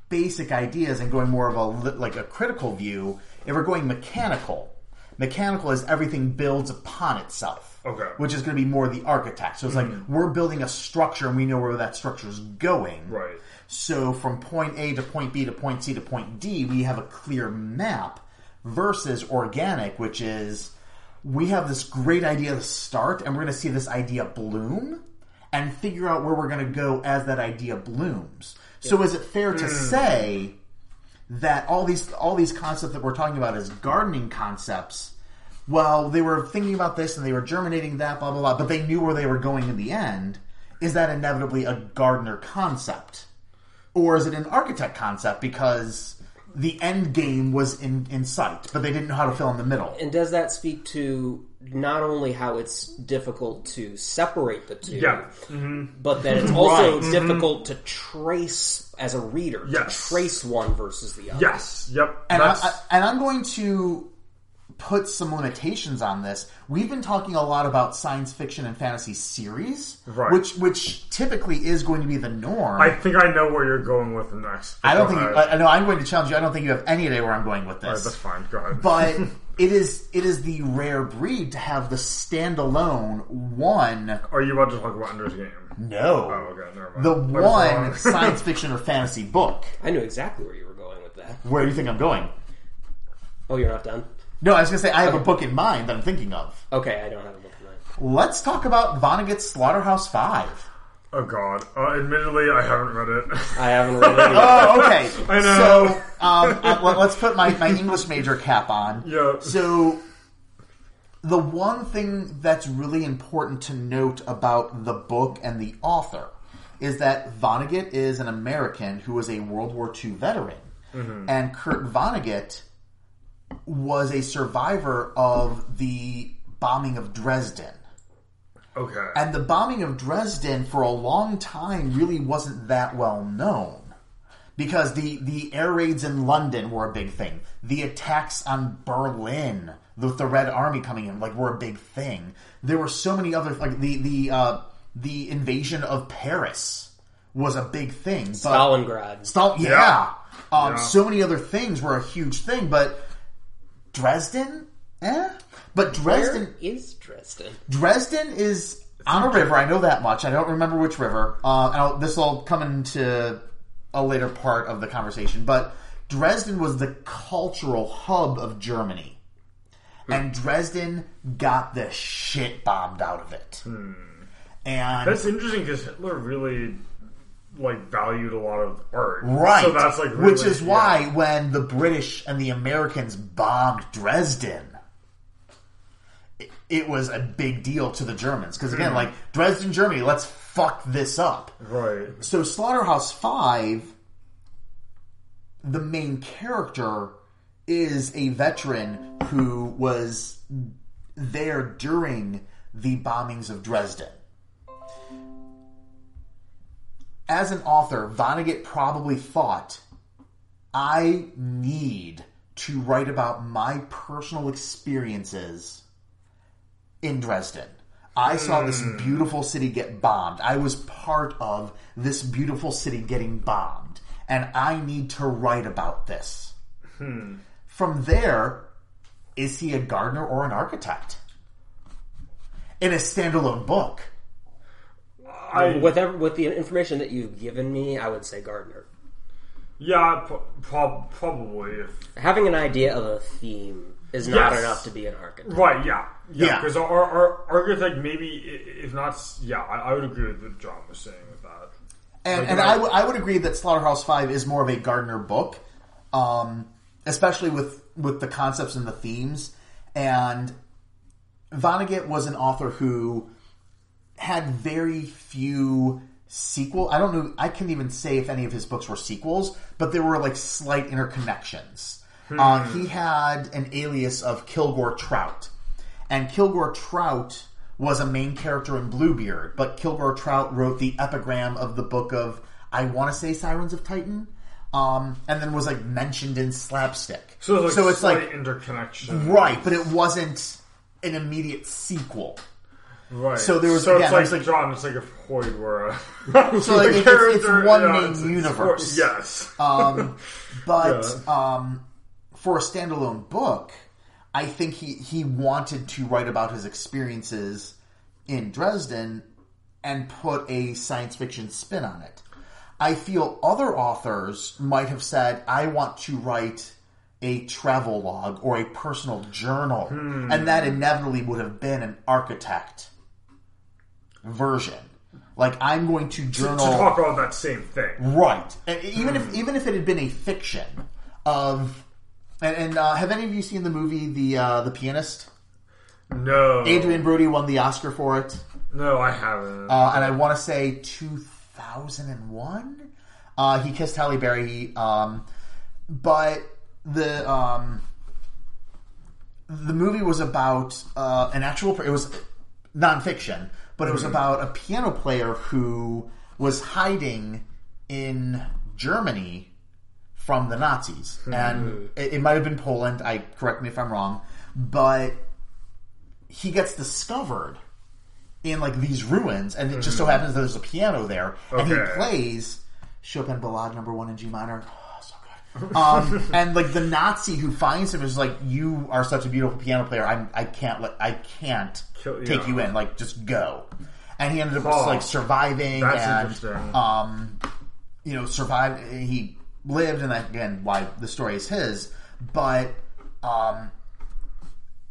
[0.08, 4.74] basic ideas and going more of a like a critical view, if we're going mechanical,
[5.18, 7.69] mechanical is everything builds upon itself.
[7.84, 8.10] Okay.
[8.18, 9.60] Which is going to be more the architect.
[9.60, 10.12] So it's like mm-hmm.
[10.12, 13.08] we're building a structure and we know where that structure is going.
[13.08, 13.36] right
[13.68, 16.98] So from point A to point B to point C to point D, we have
[16.98, 18.20] a clear map
[18.64, 20.72] versus organic, which is
[21.24, 25.02] we have this great idea to start and we're going to see this idea bloom
[25.52, 28.56] and figure out where we're going to go as that idea blooms.
[28.80, 29.68] So is it fair to mm.
[29.68, 30.54] say
[31.28, 35.14] that all these all these concepts that we're talking about as gardening concepts
[35.70, 38.68] well, they were thinking about this and they were germinating that, blah, blah, blah, but
[38.68, 40.38] they knew where they were going in the end.
[40.80, 43.26] Is that inevitably a gardener concept?
[43.94, 46.20] Or is it an architect concept because
[46.54, 49.56] the end game was in, in sight, but they didn't know how to fill in
[49.58, 49.96] the middle?
[50.00, 55.26] And does that speak to not only how it's difficult to separate the two, yeah
[55.46, 55.84] mm-hmm.
[56.02, 57.02] but that it's also Right.
[57.02, 57.12] Mm-hmm.
[57.12, 60.08] difficult to trace as a reader, Yes.
[60.08, 61.40] to trace one versus the other.
[61.40, 64.09] yes yep And, I, I, and I'm going to
[64.80, 66.50] put some limitations on this.
[66.68, 70.32] We've been talking a lot about science fiction and fantasy series, Right.
[70.32, 72.80] which which typically is going to be the norm.
[72.80, 75.20] I think I know where you're going with next I don't think.
[75.20, 75.28] You.
[75.28, 75.66] I, I know.
[75.66, 76.36] I'm going to challenge you.
[76.36, 78.04] I don't think you have any idea where I'm going with All right, this.
[78.04, 79.14] that's fine go ahead but
[79.58, 84.18] it is it is the rare breed to have the standalone one.
[84.32, 87.94] are you about to talk about Ender's Game No, oh okay never mind the one
[87.98, 89.64] science fiction or fantasy book.
[89.82, 91.36] I knew exactly where you were going with that.
[91.44, 92.28] Where do you think I'm going?
[93.48, 94.04] Oh, you're not done?
[94.42, 96.32] No, I was going to say I have a book in mind that I'm thinking
[96.32, 96.66] of.
[96.72, 98.14] Okay, I don't have a book in mind.
[98.16, 100.48] Let's talk about Vonnegut's Slaughterhouse Five.
[101.12, 103.24] oh god uh, admittedly I haven't read it
[103.58, 104.18] I haven't read it.
[104.18, 104.34] either.
[104.38, 105.10] Oh, okay.
[105.28, 105.56] I know.
[105.58, 105.86] So
[106.20, 109.02] um, uh, let- let's put my, my English major cap on.
[109.06, 109.40] Yeah.
[109.40, 109.98] So
[111.22, 116.28] the one thing that's really important to note about the book and the author
[116.80, 120.56] is that Vonnegut is an American who was a World War II veteran,
[120.94, 122.62] and Kurt Vonnegut
[123.66, 127.74] was a survivor of the bombing of Dresden.
[128.76, 133.76] okay And the bombing of Dresden for a long time really wasn't that well known.
[134.56, 137.40] Because the, the air raids in London were a big thing.
[137.62, 142.34] The attacks on Berlin with the Red Army coming in, like, were a big thing.
[142.62, 144.60] There were so many other, like, the, the, uh,
[144.94, 146.90] the invasion of Paris
[147.32, 148.26] was a big thing.
[148.26, 149.20] But, Stalingrad.
[149.22, 149.70] Stal- yeah.
[149.70, 150.12] Yeah.
[150.52, 150.76] Um, Yeah.
[150.76, 153.00] So many other things were a huge thing, but
[153.92, 154.66] Dresden?
[155.02, 155.28] Eh?
[155.74, 157.52] But Dresden, Where is Dresden?
[157.68, 159.54] Dresden is on a river.
[159.54, 160.24] I know that much.
[160.24, 161.38] I don't remember which river.
[161.42, 163.40] Uh, this will come into
[163.94, 165.44] a later part of the conversation.
[165.44, 165.74] But
[166.08, 169.16] Dresden was the cultural hub of Germany,
[170.08, 171.04] and Dresden
[171.38, 173.62] got the shit bombed out of it.
[174.66, 176.74] And That's interesting because Hitler really
[177.60, 179.64] like valued a lot of art, Right.
[179.64, 184.66] So that's like which really- is why when the British and the Americans bombed Dresden,
[186.38, 188.96] it, it was a big deal to the Germans because again, hmm.
[188.96, 191.50] like Dresden, Germany, let's fuck this up.
[191.60, 192.08] right.
[192.20, 193.82] So Slaughterhouse Five,
[195.62, 197.10] the main character
[197.66, 200.38] is a veteran who was
[201.14, 204.08] there during the bombings of Dresden.
[207.30, 209.80] As an author, Vonnegut probably thought,
[210.74, 212.24] I need
[212.56, 215.84] to write about my personal experiences
[217.02, 217.68] in Dresden.
[218.16, 218.96] I saw this hmm.
[218.96, 220.40] beautiful city get bombed.
[220.40, 224.00] I was part of this beautiful city getting bombed.
[224.28, 226.52] And I need to write about this.
[226.98, 227.36] Hmm.
[227.68, 228.64] From there,
[229.36, 231.18] is he a gardener or an architect?
[232.80, 234.09] In a standalone book.
[235.52, 238.84] I with ev- with the information that you've given me, I would say Gardner.
[239.78, 241.84] yeah, pro- prob- probably.
[242.16, 244.60] Having an idea of a theme is not Yes.
[244.60, 245.56] enough to be an architect.
[245.56, 245.84] right?
[245.86, 246.46] Yeah, yeah.
[246.46, 246.60] Yeah.
[246.60, 248.28] Because our, our architect maybe
[248.82, 249.16] if not.
[249.42, 251.70] Yeah, I, I would agree with what John was saying with that.
[252.24, 254.68] And, Like, and I- I, w- I would agree that Slaughterhouse Five is more of
[254.68, 255.58] a Gardner book,
[256.12, 256.66] um,
[257.06, 259.54] especially with with the concepts and the themes.
[259.94, 260.52] And
[261.52, 263.30] Vonnegut was an author who
[264.20, 266.88] had very few sequel.
[266.90, 267.34] I don't know.
[267.38, 270.36] I can't even say if any of his books were sequels, but there were like
[270.36, 271.98] slight interconnections.
[272.30, 275.48] Uh, he had an alias of Kilgore Trout,
[276.08, 277.44] and Kilgore Trout
[277.76, 279.56] was a main character in Bluebeard.
[279.56, 282.40] But Kilgore Trout wrote the epigram of the book of
[282.72, 284.28] I want to say Sirens of Titan,
[284.72, 287.36] um, and then was like mentioned in Slapstick.
[287.40, 290.58] So, it's like it's slight like interconnection, right, but it wasn't
[291.02, 292.38] an immediate sequel.
[293.10, 293.38] Right.
[293.38, 294.72] So there was- So it's like like- John.
[294.72, 295.98] It's like if Hoid were a
[296.62, 298.94] So, like, a it's- it's one yeah, main it's- it's universe.
[298.94, 299.54] Hoid- yes.
[299.58, 300.16] Um,
[300.66, 301.84] but um,
[302.36, 303.72] for a standalone book,
[304.32, 307.74] I think he, he wanted to write about his experiences
[308.28, 309.24] in Dresden
[309.82, 312.22] and put a science fiction spin on it.
[312.78, 316.72] I feel other authors might have said, I want to write
[317.22, 319.88] a travel log or a personal journal.
[319.88, 322.88] And that inevitably would have been an architect
[324.24, 324.74] version.
[325.36, 326.78] Like, I'm going to journal to journal.
[326.78, 327.90] talk about that same thing.
[328.14, 328.56] Right.
[328.66, 330.66] And even if even if it had been a fiction
[331.24, 331.84] of,
[332.42, 335.28] and, and uh, have any of you seen the movie the uh, the Pianist?
[336.12, 338.36] No, Adrien Brody won the Oscar for it,
[338.74, 339.70] No, I haven't.
[339.70, 341.18] uh, and I want to say two
[341.54, 342.90] thousand and one.
[343.38, 345.24] Uh, he kissed Halle Berry, um,
[345.88, 346.42] but
[346.84, 347.80] the um,
[349.48, 351.80] the movie was about uh, an actual.
[351.80, 352.10] It was
[352.76, 353.48] nonfiction,
[353.80, 354.10] but it was mm-hmm.
[354.10, 357.46] about a piano player who was hiding
[357.88, 358.44] in
[358.76, 359.50] Germany
[360.14, 361.32] from the Nazis, mm-hmm.
[361.32, 363.00] and it, it might have been Poland.
[363.00, 364.20] I correct me if I'm wrong,
[364.54, 365.14] but
[366.28, 367.56] he gets discovered
[368.44, 370.12] in like these ruins, and it just so mm-hmm.
[370.12, 371.92] happens that there's a piano there, and he Okay.
[371.96, 372.60] plays
[373.00, 374.62] Chopin Ballade Number One in G minor.
[375.74, 379.58] Um, and like the Nazi who finds him is like, "You are such a beautiful
[379.58, 380.06] piano player.
[380.06, 382.46] I'm, I can't let, I can't Kill- take yeah.
[382.48, 382.72] you in.
[382.72, 383.64] Like, just go."
[384.18, 387.38] And he ended up Oh, just like surviving that's and um,
[388.04, 388.92] you know, survived.
[388.92, 391.92] He lived, and that, again, why the story is his.
[392.32, 392.72] But
[393.22, 393.70] um,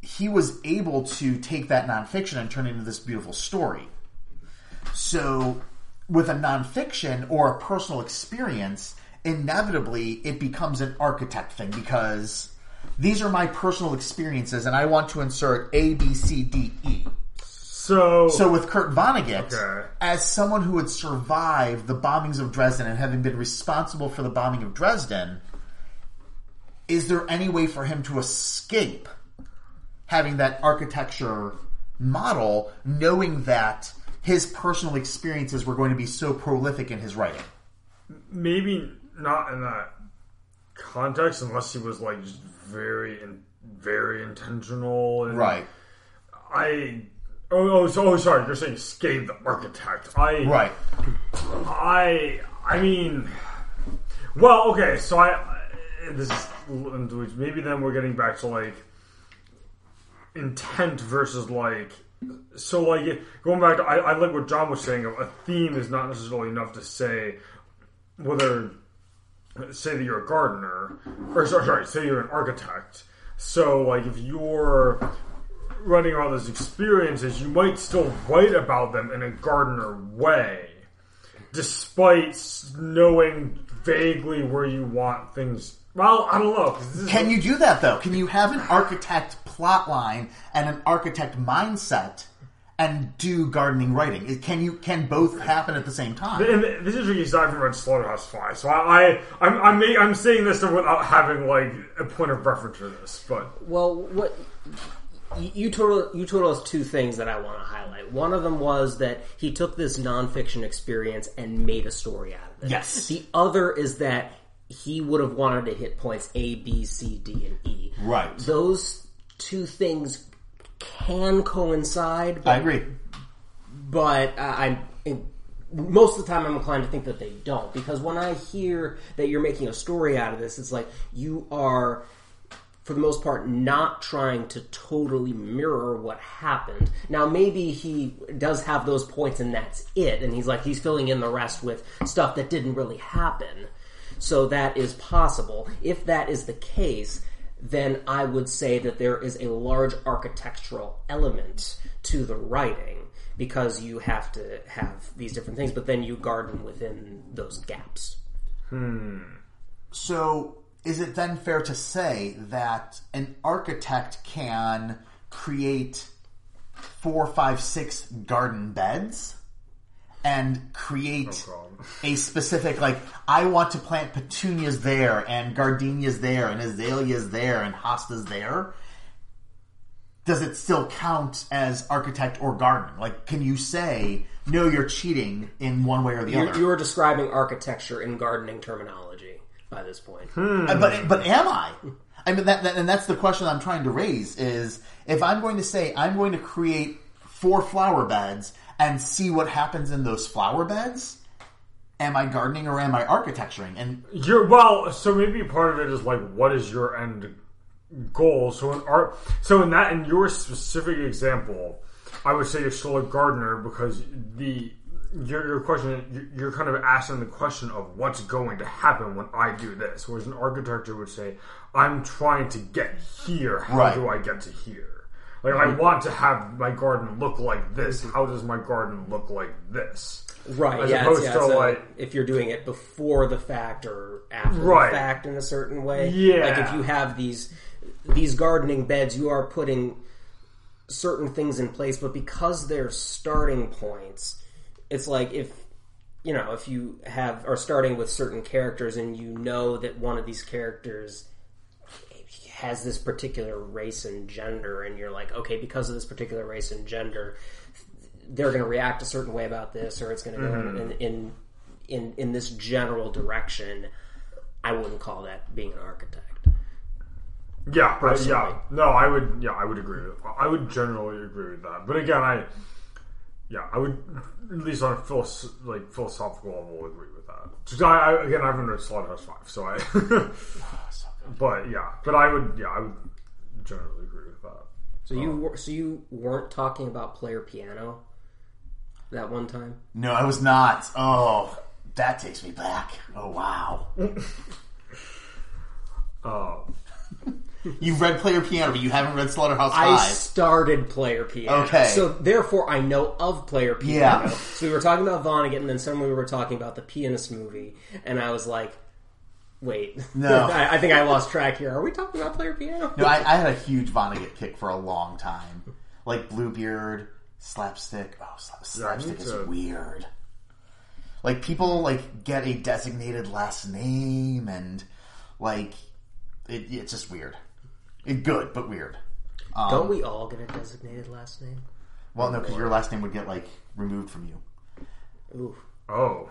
[0.02, 3.88] he was able to take that nonfiction and turn it into this beautiful story.
[4.94, 5.62] So,
[6.10, 12.50] with a nonfiction or a personal experience, inevitably it becomes an architect thing because
[12.98, 17.06] these are my personal experiences, and I want to insert A, B, C, D, E.
[17.42, 19.88] so, So with Kurt Vonnegut, Okay.
[20.00, 24.30] as someone who had survived the bombings of Dresden and having been responsible for the
[24.30, 25.42] bombing of Dresden,
[26.88, 29.08] is there any way for him to escape
[30.08, 31.54] having that architecture
[32.00, 37.42] model, knowing that his personal experiences were going to be so prolific in his writing?
[38.32, 39.94] maybe not in that
[40.76, 43.44] context, unless he was like just very, in,
[43.78, 45.26] very intentional.
[45.26, 45.66] And Right.
[46.54, 47.04] I.
[47.52, 48.46] Oh, oh, so, oh, sorry.
[48.46, 50.10] You're saying escape the architect.
[50.18, 50.44] I.
[50.44, 50.72] Right.
[51.66, 53.28] I I mean,
[54.36, 54.98] well, okay.
[54.98, 55.60] So I
[56.12, 56.48] this is
[57.36, 58.76] maybe then we're getting back to like
[60.36, 61.92] intent versus like
[62.56, 65.06] so like going back to I, I like what John was saying.
[65.06, 67.38] A theme is not necessarily enough to say
[68.18, 68.72] whether
[69.72, 70.98] say that you're a gardener
[71.36, 73.04] or sorry, sorry say you're an architect.
[73.38, 75.12] So like if you're
[75.82, 80.70] running all those experiences, you might still write about them in a gardener way
[81.52, 82.38] despite
[82.78, 85.78] knowing vaguely where you want things.
[85.96, 87.08] Well, I don't know.
[87.08, 87.98] Can you do that though?
[87.98, 92.26] Can you have an architect plot line and an architect mindset
[92.80, 94.28] and do gardening writing?
[94.28, 96.42] It- Can you can both happen at the same time?
[96.42, 100.16] And this is really aside from read Slaughterhouse Five, so I, I I'm I'm, I'm
[100.16, 104.36] saying this without having like a point of reference for this, but Well, what
[105.38, 108.12] you you told you told us two things that I want to highlight.
[108.12, 112.50] One of them was that he took this nonfiction experience and made a story out
[112.58, 112.72] of it.
[112.72, 113.08] Yes.
[113.08, 114.32] The other is that
[114.70, 117.92] he would have wanted to hit points A, B, C, D, and E.
[118.02, 118.36] Right.
[118.40, 119.06] Those
[119.38, 120.26] two things
[120.80, 122.44] can coincide.
[122.44, 122.84] But I agree.
[123.90, 125.28] but uh, I'm in,
[125.74, 128.98] most of the time I'm inclined to think that they don't because when I hear
[129.18, 132.04] that you're making a story out of this, it's like you are
[132.90, 136.90] for the most part, not trying to totally mirror what happened.
[137.08, 141.10] Now, maybe he does have those points and that's it, and he's like, he's filling
[141.10, 143.68] in the rest with stuff that didn't really happen.
[144.18, 145.68] So that is possible.
[145.84, 147.22] If that is the case,
[147.62, 152.98] then I would say that there is a large architectural element to the writing
[153.38, 158.18] because you have to have these different things, but then you garden within those gaps.
[158.70, 159.20] Hmm.
[159.92, 166.08] So, is it then fair to say that an architect can create
[166.74, 169.36] four, five, six garden beds
[170.24, 171.66] and create Oh,
[172.04, 177.64] a specific, like, I want to plant petunias there and gardenias there and azaleas there
[177.64, 178.74] and hostas there?
[180.26, 183.00] Does it still count as architect or garden?
[183.00, 186.60] Like, can you say, no, you're cheating in one way or the You're, other?
[186.60, 189.38] you are describing architecture in gardening terminology
[189.70, 190.30] by this point.
[190.36, 191.72] Uh, but but am I?
[192.28, 195.42] I mean that, that and that's the question I'm trying to raise is if I'm
[195.42, 200.04] going to say I'm going to create four flower beds and see what happens in
[200.04, 201.18] those flower beds,
[202.00, 203.78] am I gardening or am I architecturing?
[203.78, 207.36] And You're well, so maybe part of it is like, what is your end
[208.14, 208.52] goal?
[208.52, 211.82] So in art, so in that, in your specific example,
[212.26, 214.02] I would say you're still a gardener because
[214.36, 214.72] the
[215.26, 219.16] your, your question, you- you're kind of asking the question of what's going to happen
[219.16, 220.08] when I do this.
[220.08, 221.36] Whereas an architecture would say,
[221.74, 223.60] I'm trying to get here.
[223.60, 223.96] How Right.
[223.96, 224.99] do I get to here?
[225.44, 228.02] Like I want to have my garden look like this.
[228.02, 228.10] Mm-hmm.
[228.12, 230.26] How does my garden look like this?
[230.48, 231.34] Right, As yeah, opposed yeah.
[231.34, 234.92] to, so like- if you're doing it before the fact or after Right.
[234.92, 236.10] the fact in a certain way.
[236.10, 236.46] Yeah.
[236.46, 237.54] Like if you have these
[238.06, 239.96] these gardening beds, you are putting
[240.88, 244.44] certain things in place, but because they're starting points,
[244.90, 245.52] it's like if
[246.24, 250.18] you know, if you have are starting with certain characters and you know that one
[250.18, 251.26] of these characters
[252.60, 256.72] has this particular race and gender and you're like okay because of this particular race
[256.72, 257.38] and gender
[258.32, 260.78] they're going to react a certain way about this or it's going to go mm-hmm.
[260.78, 261.32] in, in
[261.88, 263.88] in in this general direction
[264.64, 266.26] i wouldn't call that being an architect
[267.72, 268.32] Yeah, I, Personally.
[268.32, 268.58] yeah.
[268.72, 269.40] No, I would.
[269.42, 270.02] Yeah, I would agree.
[270.02, 271.86] With, I would generally agree with that.
[271.86, 272.44] But again, I,
[273.50, 273.96] yeah, I would
[274.52, 277.50] at least on a philos- like philosophical level agree with that.
[277.66, 279.78] Just, I, I again, I haven't read Slaughterhouse Five, so I.
[281.38, 282.54] but yeah, but I would.
[282.58, 282.94] Yeah, I would
[283.64, 284.66] generally agree with that.
[285.06, 288.00] so you were- so you weren't talking about player piano
[289.12, 290.90] that one time no, I was not.
[290.96, 291.58] Oh,
[291.96, 292.92] that takes me back.
[293.16, 293.88] Oh wow.
[296.24, 296.76] Um,
[297.80, 301.64] You've read Player Piano, but you haven't read Slaughterhouse I started player piano.
[301.64, 301.86] Okay.
[301.96, 304.26] So therefore I know of player piano.
[304.26, 304.30] Yeah.
[304.30, 307.32] So we were talking about Vonnegut and then suddenly we were talking about the pianist
[307.32, 308.74] movie and I was like,
[309.62, 310.02] wait.
[310.16, 310.46] No.
[310.52, 311.72] I, I think I lost track here.
[311.72, 312.94] Are we talking about player piano?
[312.98, 315.64] No, I, I had a huge Vonnegut kick for a long time.
[316.06, 317.08] Like Bluebeard,
[317.40, 318.18] Slapstick.
[318.22, 320.06] Oh, slap, Slapstick need is to- weird.
[321.22, 324.82] Like people like get a designated last name and
[325.40, 325.74] like
[326.48, 327.36] it, it's just weird.
[328.06, 328.98] It good but weird.
[329.56, 331.62] Um, Don't we all get a designated last name?
[332.16, 334.42] Well, no, because your last name would get like removed from you.
[335.36, 335.56] Ooh.
[335.90, 336.30] Oh,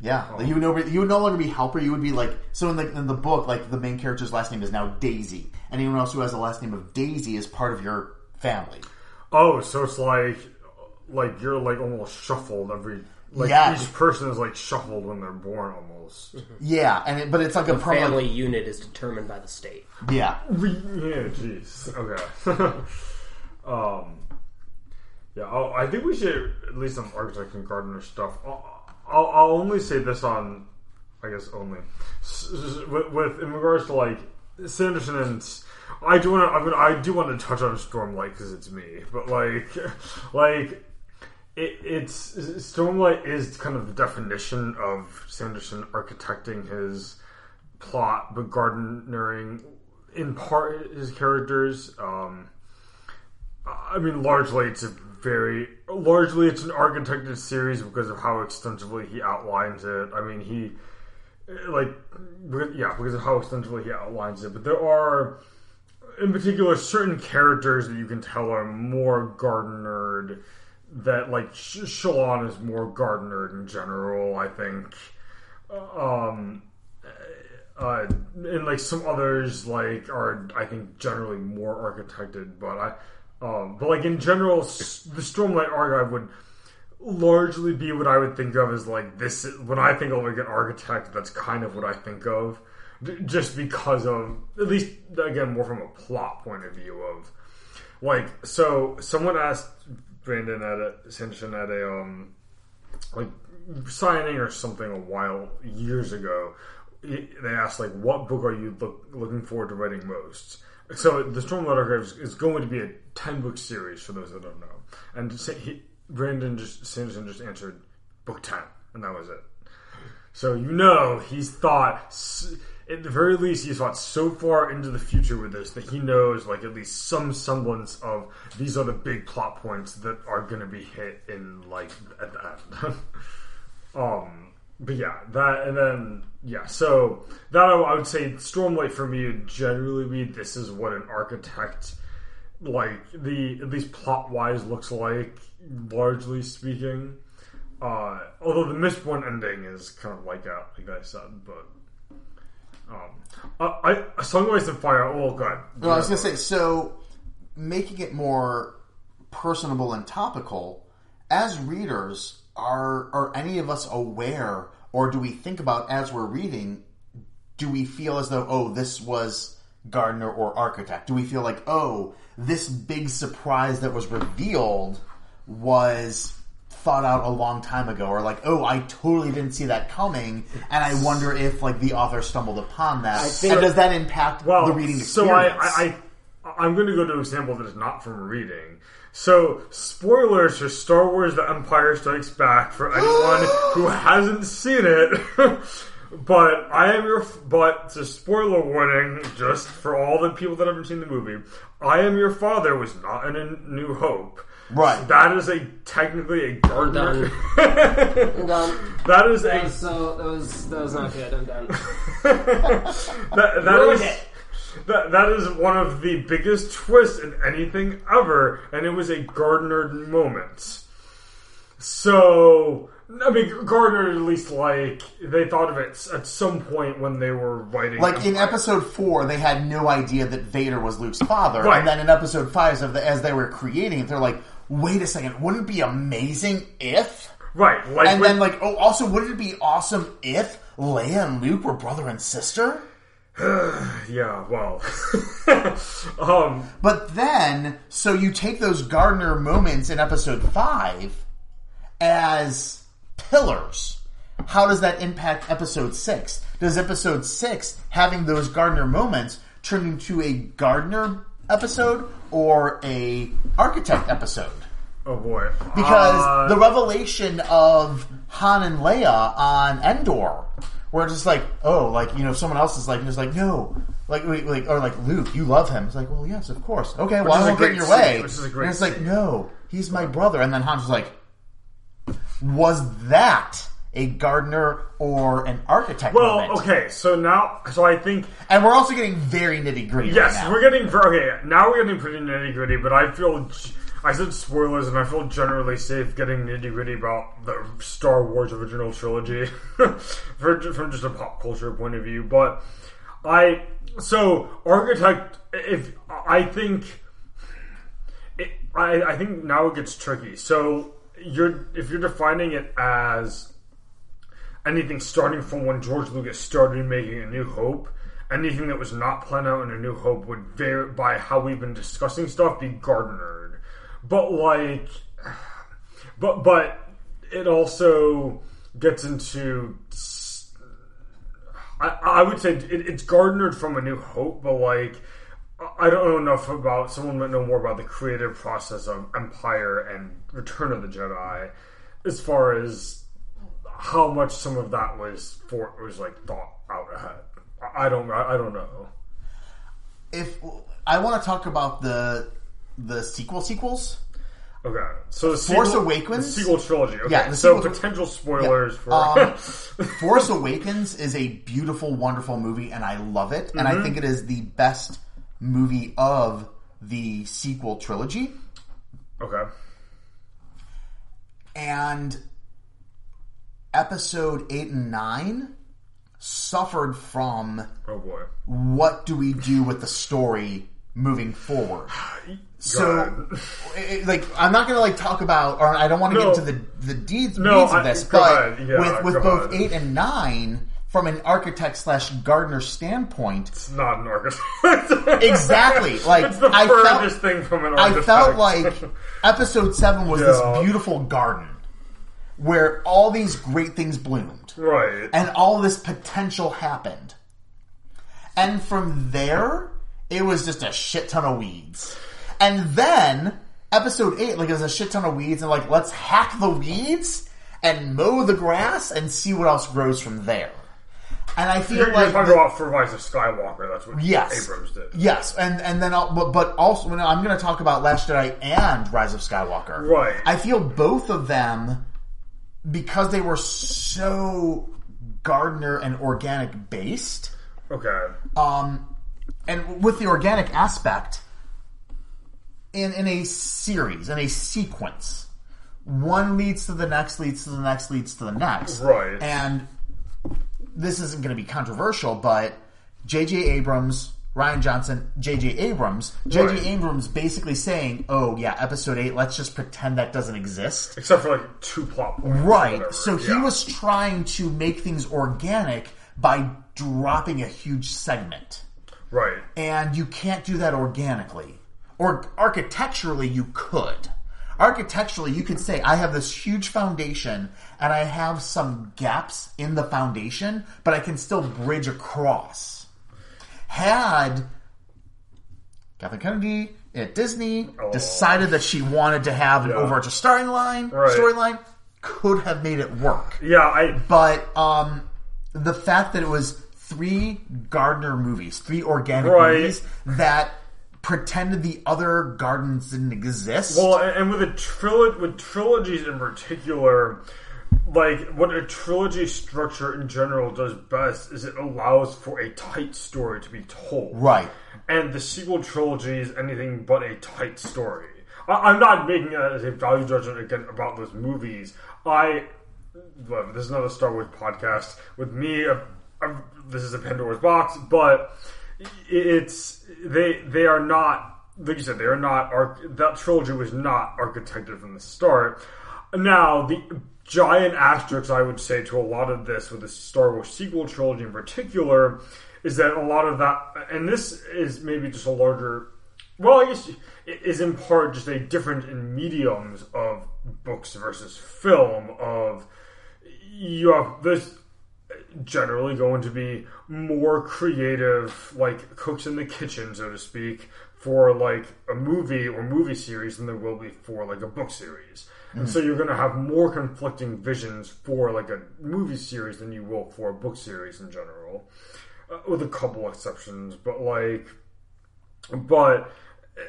[0.00, 1.78] Yeah, like, you would no you would no longer be helper.
[1.78, 4.50] You would be like so in the in the book, like the main character's last
[4.52, 5.50] name is now Daisy.
[5.72, 8.80] Anyone else who has the last name of Daisy is part of your family.
[9.32, 10.38] oh, so it's like,
[11.08, 13.00] like you're like almost shuffled every.
[13.32, 13.74] Like Yeah.
[13.74, 16.36] each person is like shuffled when they're born, almost.
[16.60, 19.48] Yeah, and it, but it's like a The promo- family unit is determined by the
[19.48, 19.84] state.
[20.08, 21.92] Yeah, Yeah, jeez.
[21.96, 22.22] Okay.
[23.66, 24.18] um,
[25.34, 28.38] yeah, I'll, I think we should at least on architect and gardener stuff.
[28.46, 30.66] I'll, I'll, I'll only say this on,
[31.22, 31.80] I guess only
[32.88, 34.18] with, with in regards to like
[34.66, 35.46] Sanderson and.
[36.06, 36.54] I do want to.
[36.54, 36.76] I'm gonna.
[36.76, 39.68] I do want to touch on Stormlight because it's me, but like,
[40.34, 40.84] like
[41.56, 47.16] it, it's Stormlight is kind of the definition of Sanderson architecting his
[47.78, 49.62] plot, but gardenering
[50.14, 51.94] in part his characters.
[51.98, 52.48] Um,
[53.66, 54.90] I mean, largely a
[55.24, 60.10] very largely it's an architected series because of how extensively he outlines it.
[60.14, 60.72] I mean, he
[61.68, 61.88] like
[62.76, 64.52] yeah because of how extensively he outlines it.
[64.52, 65.40] But there are
[66.22, 70.44] in particular certain characters that you can tell are more gardenered.
[70.92, 74.36] That like Shallan is more gardenered in general.
[74.36, 74.94] I think.
[75.70, 76.62] Um,
[77.76, 78.06] uh,
[78.36, 82.94] and like some others like are I think generally more architected, but I
[83.44, 86.28] um, but like in general, the Stormlight Archive would
[86.98, 89.46] largely be what I would think of as like this.
[89.66, 92.58] When I think of like an architect, that's kind of what I think of.
[93.26, 94.92] Just because of at least
[95.22, 97.30] again more from a plot point of view of
[98.00, 99.68] like so someone asked
[100.24, 102.34] Brandon at a Sanderson at a um
[103.14, 103.28] like
[103.88, 106.54] signing or something a while years ago.
[107.02, 110.62] They asked like, "What book are you look, looking forward to writing most?"
[110.94, 114.42] So the Stormlight Archives is going to be a ten book series for those that
[114.42, 114.66] don't know.
[115.14, 117.80] And he, Brandon just Sanderson just answered
[118.24, 118.62] book ten,
[118.92, 119.42] and that was it.
[120.32, 122.14] So you know he's thought,
[122.90, 126.00] at the very least, he's thought so far into the future with this that he
[126.00, 130.42] knows like at least some semblance of these are the big plot points that are
[130.42, 132.96] going to be hit in like at the end.
[133.94, 139.06] um, but yeah, that and then yeah, so that I, I would say Stormlight for
[139.06, 141.94] me would generally be this is what an architect
[142.60, 145.36] like the at least plot wise looks like,
[145.90, 147.16] largely speaking.
[147.80, 151.66] Uh, although the Mistborn ending is kind of like that, like I said, but
[152.90, 153.10] um,
[153.60, 155.04] I, I Song of Ice and Fire.
[155.04, 156.96] Oh god, No, I was gonna say so.
[157.56, 158.74] Making it more
[159.30, 160.86] personable and topical,
[161.30, 166.26] as readers, are are any of us aware, or do we think about as we're
[166.26, 166.82] reading?
[167.56, 169.56] Do we feel as though, oh, this was
[169.90, 171.06] gardener or architect?
[171.06, 175.00] Do we feel like, oh, this big surprise that was revealed
[175.46, 176.32] was
[176.70, 180.44] thought out a long time ago, or like, oh, I totally didn't see that coming,
[180.70, 184.44] and I wonder if like the author stumbled upon that, think- and does that impact
[184.44, 185.56] well, the reading so experience?
[185.60, 188.80] I, I, I I'm going to go to an example that is not from reading.
[189.16, 195.20] So, spoilers for Star Wars: The Empire Strikes Back for anyone who hasn't seen it.
[196.10, 197.24] but I am your.
[197.48, 201.48] But it's a spoiler warning, just for all the people that haven't seen the movie.
[201.80, 204.40] I am your father was not in A New Hope.
[204.70, 205.06] Right.
[205.06, 207.30] That is a technically a gardener.
[207.56, 208.96] I'm done.
[209.06, 211.34] that is That a was so that was that was not good.
[211.34, 211.66] I'm done.
[212.24, 214.28] that, that Ruined is it.
[214.86, 219.20] That, that is one of the biggest twists in anything ever, and it was a
[219.20, 220.80] gardener moment.
[221.78, 222.88] So,
[223.22, 227.30] I mean, gardener at least like they thought of it at some point when they
[227.30, 228.00] were writing.
[228.00, 231.78] Like in episode four, they had no idea that Vader was Luke's father, Right.
[231.80, 235.40] and then in episode five, as they were creating it, they're like, "Wait a second,
[235.40, 237.86] wouldn't it be amazing if?" right?
[237.90, 241.64] Like, And with- then like, "Oh, also, wouldn't it be awesome if Leia and Luke
[241.64, 242.80] were brother and sister?"
[244.08, 244.80] yeah, well,
[246.20, 251.24] um, But then, so you take those gardener moments in episode five
[252.00, 252.84] as
[253.16, 254.00] pillars.
[254.46, 256.44] How does that impact episode six?
[256.60, 264.08] Does episode six, having those gardener moments, turn into a gardener episode or a architect
[264.08, 264.52] episode?
[265.06, 270.44] oh boy, Because Uh, the revelation of Han and Leia on Endor,
[270.94, 273.34] where it's just like, oh, like you know, someone else is like, and it's like,
[273.34, 273.76] no,
[274.06, 275.86] like, wait, like, or like Luke, you love him.
[275.86, 276.94] It's like, well, yes, of course.
[276.96, 278.22] Okay, well, is I won't get in your scene, way.
[278.22, 279.04] which is a great and it's like, scene.
[279.04, 280.40] no, he's my brother.
[280.40, 281.10] And then Han's just like,
[282.40, 283.60] was that
[283.92, 286.60] a gardener or an architect well, moment?
[286.60, 290.10] okay, so now, so I think And we're also getting very nitty gritty.
[290.10, 291.40] Yes, right we're getting okay.
[291.44, 293.50] Now we're getting pretty nitty gritty, but I feel
[294.04, 298.52] I said spoilers, and I feel generally safe getting nitty gritty about the Star Wars
[298.52, 299.46] original trilogy
[300.36, 302.22] from just a pop culture point of view.
[302.22, 302.62] But
[303.24, 303.62] I
[303.98, 307.00] so architect, if I think.
[308.76, 310.36] I, I think now it gets tricky.
[310.36, 310.94] So
[311.24, 313.54] you're if you're defining it as
[314.66, 317.88] anything starting from when George Lucas started making A New Hope,
[318.30, 321.60] anything that was not planned out in A New Hope would vary by how we've
[321.60, 323.43] been discussing stuff be gardened.
[324.06, 324.88] But like,
[326.18, 326.88] but but
[327.32, 328.42] it also
[328.78, 329.78] gets into.
[331.80, 335.00] I, I would say it, it's gardened from A New Hope, but like.
[335.78, 336.90] I don't know enough about.
[336.90, 341.50] Someone might know more about the creative process of Empire and Return of the Jedi,
[342.04, 343.04] as far as
[343.78, 347.20] how much some of that was for was like thought out ahead.
[347.74, 348.10] I don't.
[348.10, 348.88] I don't know.
[350.12, 350.38] If
[350.86, 352.30] I want to talk about the
[352.78, 353.98] the sequel sequels,
[354.66, 354.78] Okay,
[355.10, 356.24] so the Force sequel, Awakens?
[356.34, 356.98] the sequel trilogy.
[357.00, 358.92] Okay, Yeah, so sequel- potential spoilers for.
[358.94, 359.34] Um,
[360.00, 363.50] Force Awakens is a beautiful, wonderful movie, and I love it.
[363.54, 363.80] And Mm-hmm.
[363.80, 364.98] I think it is the best
[365.38, 366.48] movie of
[366.80, 368.32] the sequel trilogy.
[369.20, 369.50] okay,
[371.54, 372.16] And
[373.72, 375.54] episode 8 and 9
[376.18, 378.22] suffered from oh boy.
[378.46, 381.88] what do we do with the story moving forward.
[382.60, 383.28] So,
[383.76, 386.30] it- like, I'm not going to like talk about, or I don't want to No.
[386.34, 388.66] get into the the deeds, No, of this, go but.
[388.66, 393.98] Yeah, with with both eight and nine, from an architect slash gardener standpoint, It's not
[394.00, 394.42] an architect.
[395.22, 395.98] exactly.
[396.00, 398.08] Like it's the I furthest felt, thing from an architect.
[398.08, 398.74] I felt like
[399.24, 400.28] episode seven was Yeah.
[400.28, 401.48] this beautiful garden
[402.38, 405.10] where all these great things bloomed right.
[405.12, 407.14] and all this potential happened.
[408.38, 409.70] And from there,
[410.10, 411.96] it was just a shit ton of weeds.
[412.40, 413.38] And then
[413.72, 416.50] episode eight, like, it was a shit ton of weeds, and like, let's hack the
[416.50, 417.28] weeds
[417.62, 420.52] and mow the grass and see what else grows from there.
[421.36, 423.68] And I feel You're, you're like talking the- about for Rise of Skywalker.
[423.72, 424.44] That's what Yes.
[424.48, 424.84] Abrams did.
[424.94, 428.08] Yes, and and then I'll, but but also when I'm going to talk about Last
[428.08, 429.88] Jedi and Rise of Skywalker.
[429.88, 430.14] Right.
[430.26, 431.86] I feel both of them
[432.70, 434.68] because they were so
[435.24, 437.32] gardener and organic based.
[437.70, 438.00] Okay.
[438.36, 438.93] Um,
[439.46, 441.20] and with the organic aspect
[442.72, 445.26] in in a series in a sequence,
[445.84, 448.80] one leads to the next, leads to the next, leads to the next.
[448.80, 449.22] Right.
[449.22, 449.68] And
[450.74, 452.54] this isn't going to be controversial, but
[453.06, 453.36] J.J.
[453.50, 455.58] Abrams, Rian Johnson, J.J.
[455.58, 456.46] Abrams, J.J.
[456.46, 456.66] Right.
[456.66, 461.36] Abrams basically saying, "Oh yeah, episode eight, let's just pretend that doesn't exist." Except for
[461.38, 462.38] like two plot points.
[462.40, 462.82] Right.
[462.94, 463.42] So he Yeah.
[463.44, 468.62] was trying to make things organic by dropping a huge segment.
[469.14, 469.38] Right.
[469.56, 471.60] And you can't do that organically.
[471.98, 474.08] Or architecturally, you could.
[474.58, 477.50] Architecturally, you could say, I have this huge foundation
[477.80, 482.86] and I have some gaps in the foundation, but I can still bridge across.
[483.68, 484.44] Had
[485.98, 489.78] Kathleen Kennedy at Disney decided that she wanted to have an Oh.
[489.78, 489.80] Yeah.
[489.82, 491.16] overarching starting line, Right.
[491.16, 491.58] storyline,
[492.00, 493.58] could have made it work Yeah.
[493.66, 493.92] I.
[494.08, 495.08] but um,
[495.52, 496.60] the fact that it was
[496.94, 497.40] three
[497.70, 499.56] gardener movies, three organic Right.
[499.56, 500.52] movies that
[501.02, 503.76] pretended the other gardens didn't exist.
[503.76, 507.18] Well, and with a trilo- with trilogies in particular,
[507.92, 512.94] like what a trilogy structure in general does best is it allows for a tight
[512.94, 514.12] story to be told.
[514.20, 514.48] right.
[514.88, 518.06] And the sequel trilogy is anything but a tight story.
[518.48, 521.74] I, I'm not making as a value judgment again about those movies.
[522.06, 522.44] I
[523.54, 525.66] this is not a Star Wars podcast with me.
[525.66, 525.76] Uh,
[526.22, 526.34] uh,
[526.68, 528.36] this is a Pandora's box, but
[529.08, 532.50] it's they they are not like you said they are not
[532.96, 535.62] that trilogy was not architected from the start.
[536.14, 540.34] Now the giant asterisk I would say to a lot of this with the Star
[540.34, 542.20] Wars sequel trilogy in particular
[542.62, 545.88] is that a lot of that and this is maybe just a larger
[546.38, 546.88] well, I guess
[547.26, 550.26] it is in part just a difference in mediums of
[550.64, 552.10] books versus film.
[552.18, 552.66] Of
[553.50, 554.56] you have this
[555.42, 561.34] generally going to be more creative, like cooks in the kitchen, so to speak, for
[561.34, 565.28] like a movie or movie series than there will be for like a book series.
[565.52, 569.70] And so you're going to have more conflicting visions for like a movie series than
[569.70, 571.68] you will for a book series in general,
[572.30, 573.76] uh, with a couple exceptions.
[573.76, 574.48] But like,
[575.52, 576.10] but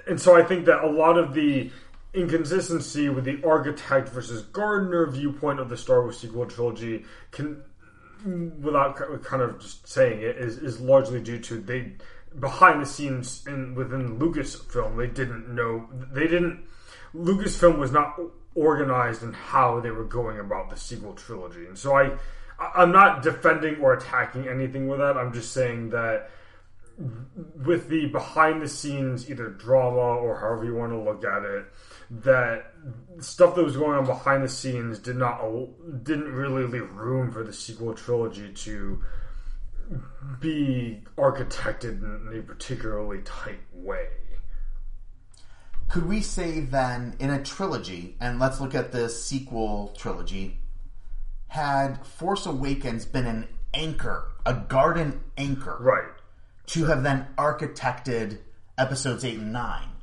[0.08, 1.72] and so I think that a lot of the
[2.14, 7.62] inconsistency with the architect versus gardener viewpoint of the Star Wars sequel trilogy can,
[8.26, 11.94] without kind of just saying it, is is largely due to they
[12.40, 16.66] behind the scenes in within Lucasfilm they didn't know they didn't
[17.16, 18.20] Lucasfilm was not
[18.56, 22.18] organized in how they were going about the sequel trilogy, and so I
[22.60, 25.18] I'm not defending or attacking anything with that.
[25.18, 26.30] I'm just saying that
[27.66, 31.66] with the behind the scenes either drama or however you want to look at it
[32.10, 32.74] that
[33.20, 35.42] stuff that was going on behind the scenes did not
[36.04, 39.02] didn't really leave room for the sequel trilogy to
[40.40, 44.08] be architected in a particularly tight way
[45.88, 50.60] Could we say then, in a trilogy, and let's look at the sequel trilogy,
[51.48, 56.12] had Force Awakens been an anchor, a garden anchor, right
[56.68, 58.40] to have then architected
[58.78, 59.95] episodes 8 and 9.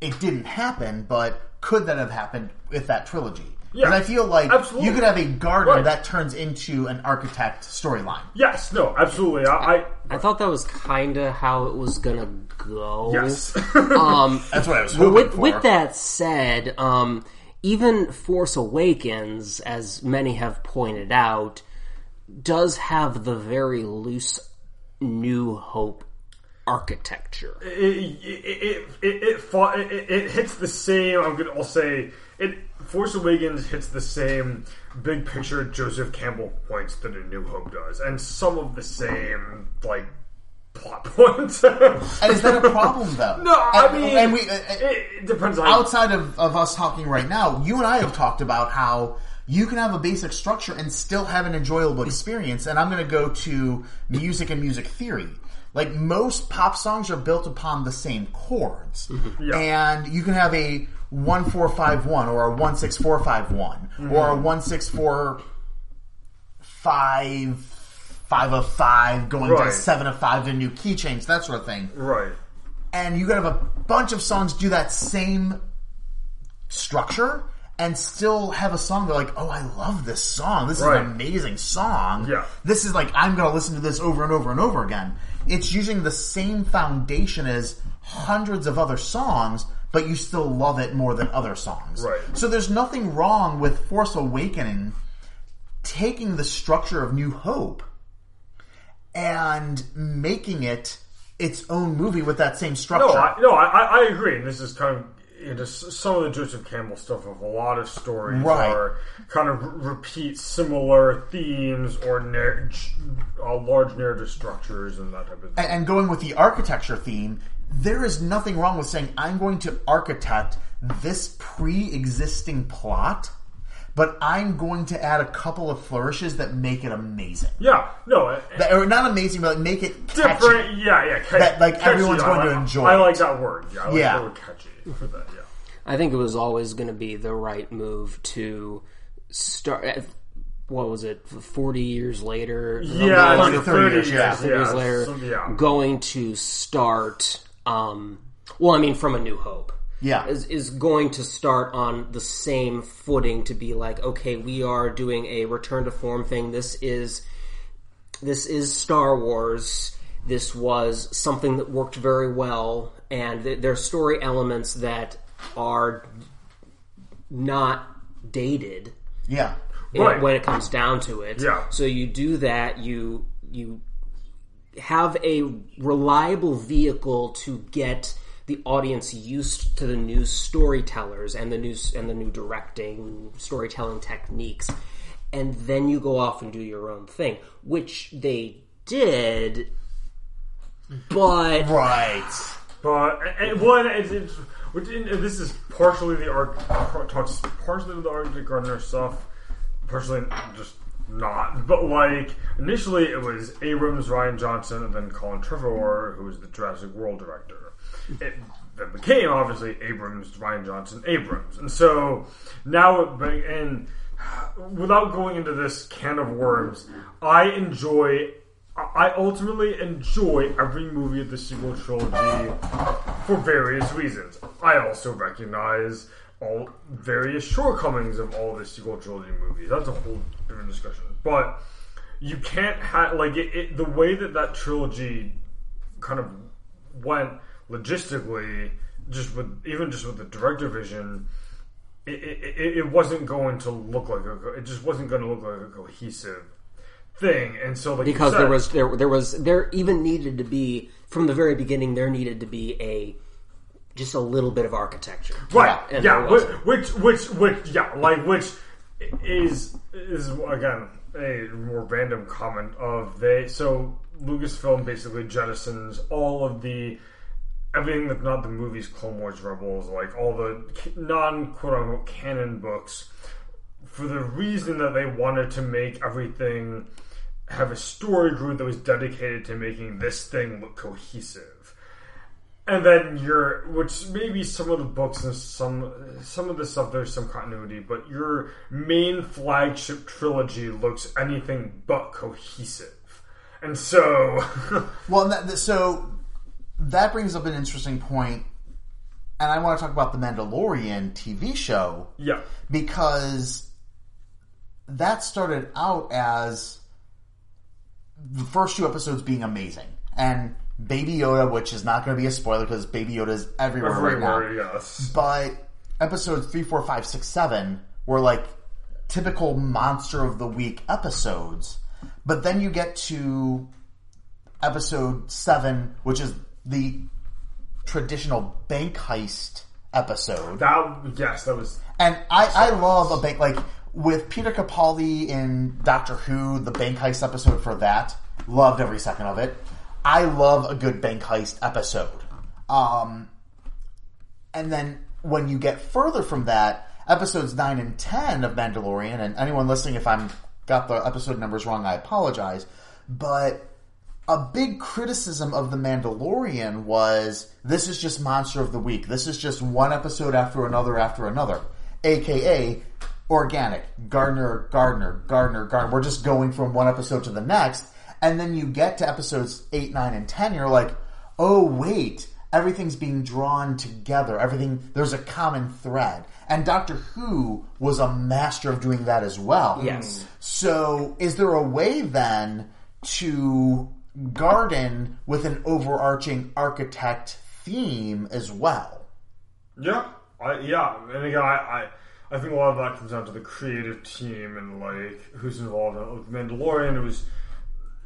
[0.00, 3.44] It didn't happen, but could that have happened with that trilogy?
[3.72, 4.88] Yeah, and I feel like absolutely.
[4.88, 5.84] you could have a gardener Right.
[5.84, 8.22] that turns into an architect storyline.
[8.34, 12.24] yes no absolutely i, I I thought that was kind of how it was gonna
[12.56, 13.10] go.
[13.12, 15.40] yes Um, That's what I was hoping with, for.
[15.40, 17.24] with that said, um,
[17.62, 21.60] even Force Awakens, as many have pointed out,
[22.42, 24.40] does have the very loose
[25.00, 26.04] New Hope
[26.66, 27.56] architecture.
[27.62, 31.20] it it it, it, it, fought, it, it it hits the same.
[31.20, 31.50] I'm gonna.
[31.50, 32.58] I'll say it.
[32.84, 34.64] Force Awakens hits the same
[35.02, 39.68] big picture Joseph Campbell points that A New Hope does, and some of the same
[39.82, 40.06] like
[40.74, 41.64] plot points.
[41.64, 43.42] And is that a problem, though?
[43.42, 46.74] no, I And- mean, and we, uh, it, it depends on outside of, of us
[46.76, 49.16] talking right now, you and I have talked about how
[49.48, 52.66] you can have a basic structure and still have an enjoyable experience.
[52.66, 55.28] And I'm going to go to music and music theory.
[55.76, 59.08] Like most pop songs are built upon the same chords,
[59.40, 59.56] Yeah.
[59.58, 63.52] and you can have a one four five one or a one six four five
[63.52, 64.10] one mm-hmm.
[64.10, 65.40] or a one six four
[66.60, 67.56] five
[68.28, 69.66] five of five going Right.
[69.66, 72.32] to seven of five and new key change that sort of thing Right.
[72.92, 73.52] and you could have a
[73.86, 75.60] bunch of songs do that same
[76.68, 77.44] structure
[77.78, 80.66] and still have a song they're like, oh, I love this song.
[80.66, 80.96] This Right.
[81.02, 82.26] is an amazing song.
[82.26, 82.46] Yeah.
[82.64, 85.14] This is like, I'm going to listen to this over and over and over again.
[85.48, 90.94] It's using the same foundation as hundreds of other songs, but you still love it
[90.94, 92.02] more than other songs.
[92.02, 92.20] Right.
[92.34, 94.92] So there's nothing wrong with Force Awakening
[95.82, 97.82] taking the structure of New Hope
[99.14, 100.98] and making it
[101.38, 103.06] its own movie with that same structure.
[103.06, 104.36] No, I, no, I, I agree.
[104.36, 105.04] And this is kind of
[105.38, 108.70] it is some of the Joseph Campbell stuff of a lot of stories Right.
[108.70, 108.96] are
[109.28, 112.70] kind of re- repeat similar themes or nar-
[113.42, 115.64] uh, large narrative structures and that type of thing.
[115.64, 119.58] and and going with the architecture theme, there is nothing wrong with saying I'm going
[119.60, 120.56] to architect
[121.02, 123.30] this pre-existing plot,
[123.96, 127.50] but I'm going to add a couple of flourishes that make it amazing.
[127.58, 130.22] Yeah, no, uh, That, or not amazing, but like make it catchy.
[130.38, 130.78] different.
[130.78, 132.98] Yeah, yeah, ca- That, like, catchy, everyone's I going to like- enjoy I it.
[132.98, 133.66] like that word.
[133.74, 134.18] Yeah, I like Yeah.
[134.18, 134.68] the word catchy
[134.98, 135.26] for that.
[135.34, 135.40] Yeah.
[135.86, 138.82] I think it was always going to be the right move to
[139.30, 139.84] start.
[140.68, 141.28] What was it?
[141.28, 144.18] Forty years later, Yeah, like like 30 30 years, years, yeah.
[144.18, 144.34] yeah.
[144.34, 145.52] 30 years later, So, yeah.
[145.56, 147.40] going to start.
[147.64, 148.18] Um,
[148.58, 149.72] well, I mean, from A New Hope.
[150.00, 150.26] Yeah.
[150.26, 154.90] is, is going to start on the same footing to be like, okay, we are
[154.90, 156.52] doing a return to form thing.
[156.52, 157.22] This is
[158.22, 159.96] this is Star Wars.
[160.26, 165.16] This was something that worked very well, and th- there are story elements that
[165.56, 166.06] are
[167.30, 167.86] not
[168.32, 168.92] dated
[169.28, 169.54] Yeah.
[169.92, 170.20] in- Right.
[170.20, 171.40] when it comes down to it.
[171.40, 171.68] Yeah.
[171.70, 172.78] So you do that.
[172.78, 173.80] You you
[174.78, 175.42] have a
[175.78, 178.14] reliable vehicle to get
[178.46, 184.00] the audience used to the new storytellers and the new and the new directing storytelling
[184.00, 184.70] techniques,
[185.32, 189.68] and then you go off and do your own thing, which they did.
[191.10, 192.56] But Right.
[192.82, 194.34] But and one, it's, it's,
[194.72, 196.56] which this is partially the art
[197.08, 199.26] talks partially the Arctic Gardener stuff,
[199.88, 200.22] partially
[200.56, 200.76] just
[201.08, 201.66] not.
[201.66, 206.46] But like initially, it was Abrams, Rian Johnson, and then Colin Trevorrow, who was the
[206.46, 207.65] Jurassic World director.
[208.08, 208.34] It
[208.92, 212.26] became obviously Abrams, Rian Johnson, Abrams, and so
[212.64, 213.88] now and
[214.72, 216.88] without going into this can of worms,
[217.22, 218.30] I enjoy.
[218.76, 222.52] I ultimately enjoy every movie of the sequel trilogy
[223.24, 224.38] for various reasons.
[224.62, 226.08] I also recognize
[226.40, 229.70] all various shortcomings of all the sequel trilogy movies.
[229.70, 231.04] That's a whole different discussion.
[231.24, 231.62] But
[232.20, 235.32] you can't have like it, it, the way that that trilogy
[236.00, 236.30] kind of
[237.02, 237.32] went
[237.70, 238.70] logistically,
[239.10, 241.28] just with even just with the director vision.
[242.06, 245.42] It, it, it- wasn't going to look like a, it just wasn't going to look
[245.42, 246.44] like a cohesive
[247.16, 250.88] thing, and so like because there was there there was there even needed to be
[251.08, 253.16] from the very beginning there needed to be a
[253.96, 255.34] just a little bit of architecture.
[255.52, 255.80] Right.
[255.90, 256.28] Yeah.
[256.30, 258.50] Which, which, which, which, yeah, like which
[259.24, 260.88] is is again
[261.18, 263.48] a more random comment of they.
[263.48, 266.98] So Lucasfilm basically jettisons all of the
[267.76, 270.64] everything that's not the movies, Clone Wars, Rebels, like all the
[270.96, 273.10] non quote unquote canon books,
[273.84, 276.86] for the reason that they wanted to make everything
[277.48, 281.74] have a story group that was dedicated to making this thing look cohesive.
[282.68, 286.90] And then your which maybe some of the books and some some of the stuff
[286.90, 293.22] there's some continuity but your main flagship trilogy looks anything but cohesive.
[293.62, 294.44] And so
[295.08, 296.15] Well, that, so
[296.78, 298.44] that brings up an interesting point,
[299.40, 303.68] and I want to talk about the Mandalorian TV show yeah because
[304.88, 306.78] that started out as
[308.32, 310.54] the first two episodes being amazing, and
[310.84, 313.92] Baby Yoda, which is not going to be a spoiler because Baby Yoda is everywhere,
[313.92, 314.36] right now.
[314.36, 315.68] everywhere yes But
[316.00, 318.44] episodes three, four, five, six, seven were like
[319.08, 321.78] typical monster of the week episodes.
[322.24, 323.68] But then you get to
[324.62, 326.34] episode seven, which is
[326.66, 327.00] the
[327.86, 329.62] traditional bank heist
[329.94, 330.58] episode.
[330.58, 333.56] that yes that was And I, I love a bank like
[333.92, 338.14] with Peter Capaldi in Doctor Who, the bank heist episode for that.
[338.46, 339.56] Loved every second of it.
[340.04, 342.10] I love a good bank heist episode.
[342.68, 343.30] Um,
[344.52, 349.36] and then when you get further from that, episodes nine and ten of Mandalorian, and
[349.36, 350.30] anyone listening, if I'm
[350.66, 352.66] got the episode numbers wrong, I apologize.
[353.08, 353.66] But
[354.28, 359.06] a big criticism of the Mandalorian was this is just monster of the week.
[359.06, 361.60] This is just one episode after another after another,
[362.02, 362.82] aka
[363.30, 365.92] organic gardener, gardener, gardener, gardener.
[365.92, 367.86] We're just going from one episode to the next,
[368.20, 370.54] and then you get to episodes eight, nine, and ten.
[370.54, 370.94] You're like,
[371.38, 374.40] oh wait, everything's being drawn together.
[374.40, 376.24] Everything there's a common thread.
[376.48, 379.80] And Doctor Who was a master of doing that as well.
[379.84, 380.24] Yes.
[380.40, 382.70] So, is there a way then
[383.02, 383.92] to
[384.32, 389.06] garden with an overarching architect theme as well?
[389.80, 390.06] Yeah,
[390.40, 391.88] I, yeah, and again, I, I,
[392.30, 395.60] I think a lot of that comes down to the creative team and like who's
[395.60, 395.96] involved.
[395.96, 397.24] Like Mandalorian, it was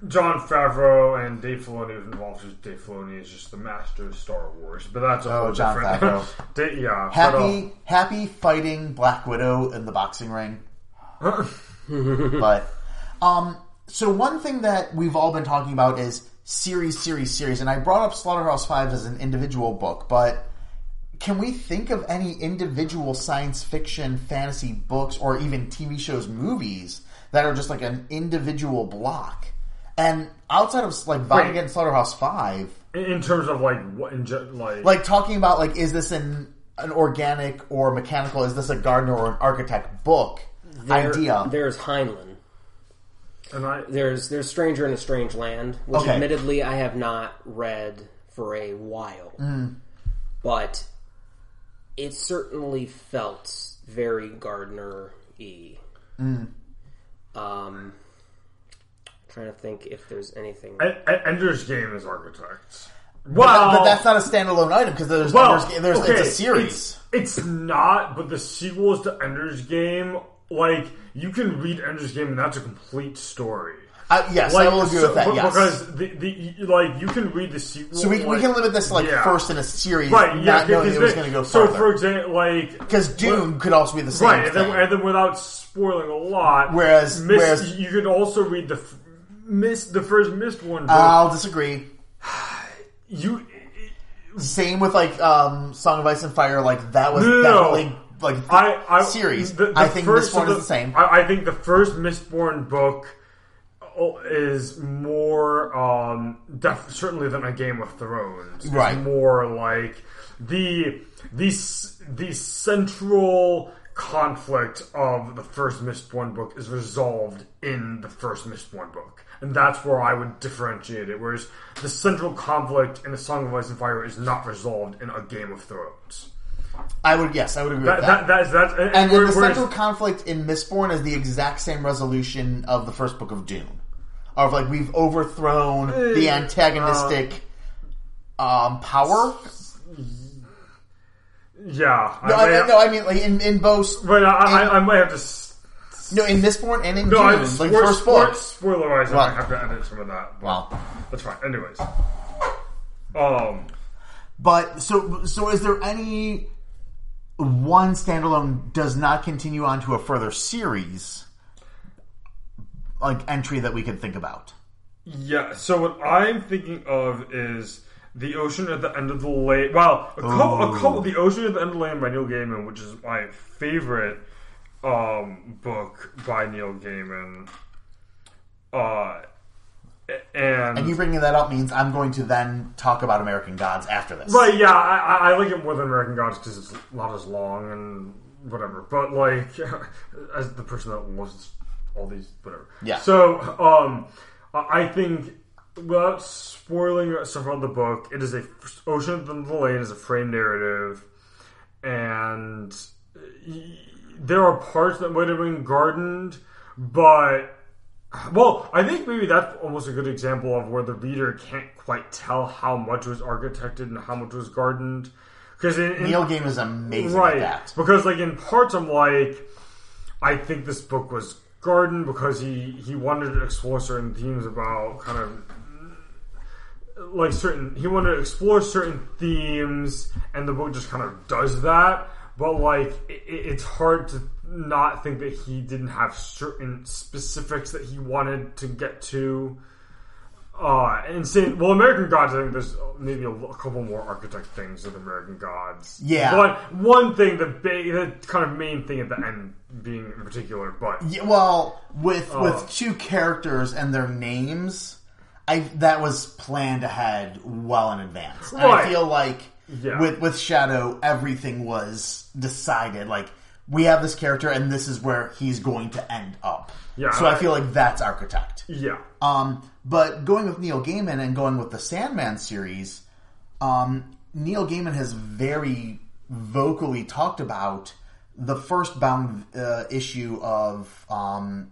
[0.09, 2.41] Jon Favreau and Dave Filoni was involved.
[2.43, 5.53] Because Dave Filoni is just the master of Star Wars, but that's a Oh, whole
[5.53, 6.01] Jon different.
[6.03, 6.45] Favreau.
[6.55, 10.61] Da- yeah, Happy, happy fighting Black Widow in the boxing ring.
[11.21, 12.67] but,
[13.23, 13.57] um,
[13.91, 17.79] so one thing that we've all been talking about is series, series, series, and I
[17.79, 20.47] brought up Slaughterhouse Five as an individual book, but
[21.19, 27.03] can we think of any individual science fiction, fantasy books, or even TV shows, movies
[27.33, 29.47] that are just like an individual block?
[29.99, 31.51] And outside of like Vine Wait.
[31.51, 35.59] Against Slaughterhouse Five, in, in terms of like what in ge- like like talking about
[35.59, 38.45] like is this an an organic or mechanical?
[38.45, 41.47] Is this a gardener or an architect book There- idea?
[41.51, 42.30] There's Heinlein.
[43.53, 46.13] And I There's there's Stranger in a Strange Land, which Okay.
[46.13, 49.77] admittedly I have not read for a while, Mm.
[50.43, 50.85] but
[51.97, 53.53] it certainly felt
[53.87, 55.79] very Gardner y.
[56.21, 56.49] Mm.
[57.35, 57.93] Um,
[59.29, 60.77] trying to think if there's anything.
[60.83, 62.89] E- E- Ender's Game is architects.
[63.25, 66.13] But, Wow, that- but that's not a standalone item because there's, well, there's, there's okay,
[66.13, 66.97] it's a series.
[67.13, 70.19] It's, it's not, but the sequels to Ender's Game,
[70.51, 73.75] like you can read Ender's Game, and that's a complete story.
[74.11, 75.33] Uh, yes, Like, I will agree so- with that.
[75.35, 75.45] Yes.
[75.55, 77.97] Because the, the like you can read the sequel.
[77.97, 79.23] so we, we can limit this to like yeah.
[79.23, 80.35] first in a series, right?
[80.39, 81.79] Yeah, not knowing because it was going to go So, further.
[81.79, 84.69] for example, like Because Dune could also be the same right, and thing.
[84.69, 88.81] then, and then without spoiling a lot, Whereas- Miss, whereas- you could also read the
[89.45, 90.91] Miss the first Mistborn book.
[90.91, 91.87] I'll disagree.
[93.09, 93.47] you
[94.39, 96.63] Same with like um, Song of Ice and Fire.
[96.63, 97.43] Like that was no.
[97.45, 99.55] definitely like I, I series.
[99.55, 100.95] the- the I think first- this one so is the same.
[100.97, 103.07] I, I think the first Mistborn book
[103.99, 108.65] oh, is more um, def- certainly than a Game of Thrones.
[108.65, 108.99] It's Right.
[109.01, 110.03] more like
[110.39, 111.03] the
[111.33, 111.49] the
[112.09, 119.25] the central conflict of the first Mistborn book is resolved in the first Mistborn book.
[119.43, 121.19] And that's where I would differentiate it.
[121.21, 121.47] Whereas
[121.83, 125.23] the central conflict in A Song of Ice and Fire is not resolved in a
[125.23, 126.29] Game of Thrones.
[127.05, 128.27] I would yes, I would agree That, with that.
[128.27, 131.61] that, that's, that's, and, and then where- the central conflict in Mistborn is the exact
[131.61, 133.81] same resolution of the first book of Dune.
[134.37, 137.43] Of like we've overthrown the Eh, antagonistic
[138.39, 139.35] um, power.
[141.67, 144.07] Yeah, No, I, I, no, I mean like in, in both.
[144.07, 146.15] but I, I, in- I might have to.
[146.15, 148.35] No, in Mistborn and in No, Dune, I like first book.
[148.35, 150.41] spoiler wise, I might have to edit some of that.
[150.43, 150.77] Well,
[151.11, 151.37] that's fine.
[151.45, 151.79] Anyways,
[153.15, 153.67] um,
[154.39, 156.47] But so so is there any
[157.41, 161.25] one standalone does not continue on to a further series
[163.01, 164.53] like entry that we could think about?
[165.05, 165.55] yeah.
[165.55, 167.83] So what I'm thinking of is
[168.15, 169.73] the ocean at the end of the lane.
[169.73, 172.27] Well, a couple, a couple, the ocean at the end of the lane by Neil
[172.27, 174.19] Gaiman, which is my favorite
[174.83, 177.49] um, book by Neil Gaiman.
[178.73, 179.23] Uh,
[180.35, 183.87] and And you bringing that up means I'm going to then talk about American Gods
[183.87, 184.33] after this.
[184.33, 187.73] Right, yeah, I, I like it more than American Gods because it's not as long
[187.73, 188.15] and
[188.51, 188.87] whatever.
[188.91, 189.49] But like,
[190.37, 191.51] as the person that loves
[191.95, 192.69] all these, whatever.
[192.83, 192.99] Yeah.
[192.99, 194.07] So, um,
[194.53, 195.33] I think
[195.77, 198.45] without spoiling stuff about the book, it is a
[198.87, 201.05] Ocean of the Lane is a frame narrative,
[201.83, 202.77] and
[204.19, 206.39] there are parts that might have been gardened,
[206.77, 207.60] but
[208.33, 212.11] well, I think maybe that's almost a good example of where the reader can't quite
[212.11, 215.11] tell how much was architected and how much was gardened.
[215.57, 217.73] Because Neil Gaiman is amazing right, at that.
[217.77, 219.47] because like in parts, I'm like,
[220.23, 225.01] I think this book was gardened because he he wanted to explore certain themes about
[225.01, 225.43] kind of
[227.15, 231.61] like certain he wanted to explore certain themes and the book just kind of does
[231.63, 232.09] that
[232.39, 237.83] but like it, it's hard to not think that he didn't have certain specifics that
[237.85, 239.57] he wanted to get to
[240.59, 241.59] Uh, insane.
[241.59, 242.35] Well, American Gods.
[242.35, 245.99] I think there's maybe a, a couple more architect things with American Gods.
[246.05, 246.33] Yeah.
[246.37, 250.23] But one thing, the big, the kind of main thing at the end being in
[250.23, 252.43] particular, but Yeah, well, with Oh.
[252.43, 254.99] with two characters and their names,
[255.49, 258.53] I that was planned ahead well in advance.
[258.53, 259.41] And I feel like
[259.83, 259.99] Yeah.
[259.99, 263.09] with with Shadow, everything was decided.
[263.09, 263.31] Like
[263.71, 266.73] we have this character, and this is where he's going to end up.
[266.97, 268.65] Yeah, So I feel like that's Architect.
[268.69, 273.03] yeah, Um, but going with Neil Gaiman and going with the Sandman series,
[273.61, 277.95] um, Neil Gaiman has very vocally talked about
[278.37, 281.71] the first bound uh, issue of um,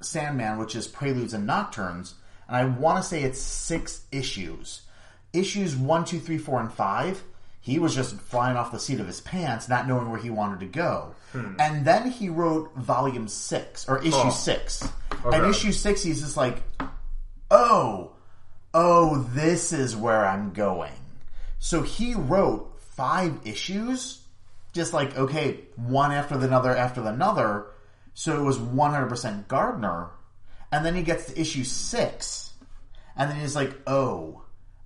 [0.00, 2.14] Sandman, which is Preludes and Nocturnes,
[2.48, 4.82] and I want to say it's six issues.
[5.32, 7.22] Issues one, two, three, four, and five.
[7.60, 10.60] He was just flying off the seat of his pants, not knowing where he wanted
[10.60, 11.14] to go.
[11.32, 11.54] Hmm.
[11.58, 14.30] And then he wrote volume six, or issue Oh.
[14.30, 14.88] six.
[15.24, 16.62] And issue six, he's just like,
[17.50, 18.12] oh,
[18.72, 20.92] oh, this is where I'm going.
[21.58, 24.22] So he wrote five issues,
[24.72, 27.66] just like, okay, one after the another after the another.
[28.14, 30.08] So it was 100% gardener.
[30.72, 32.52] And then he gets to issue six.
[33.16, 34.42] And then he's like, oh,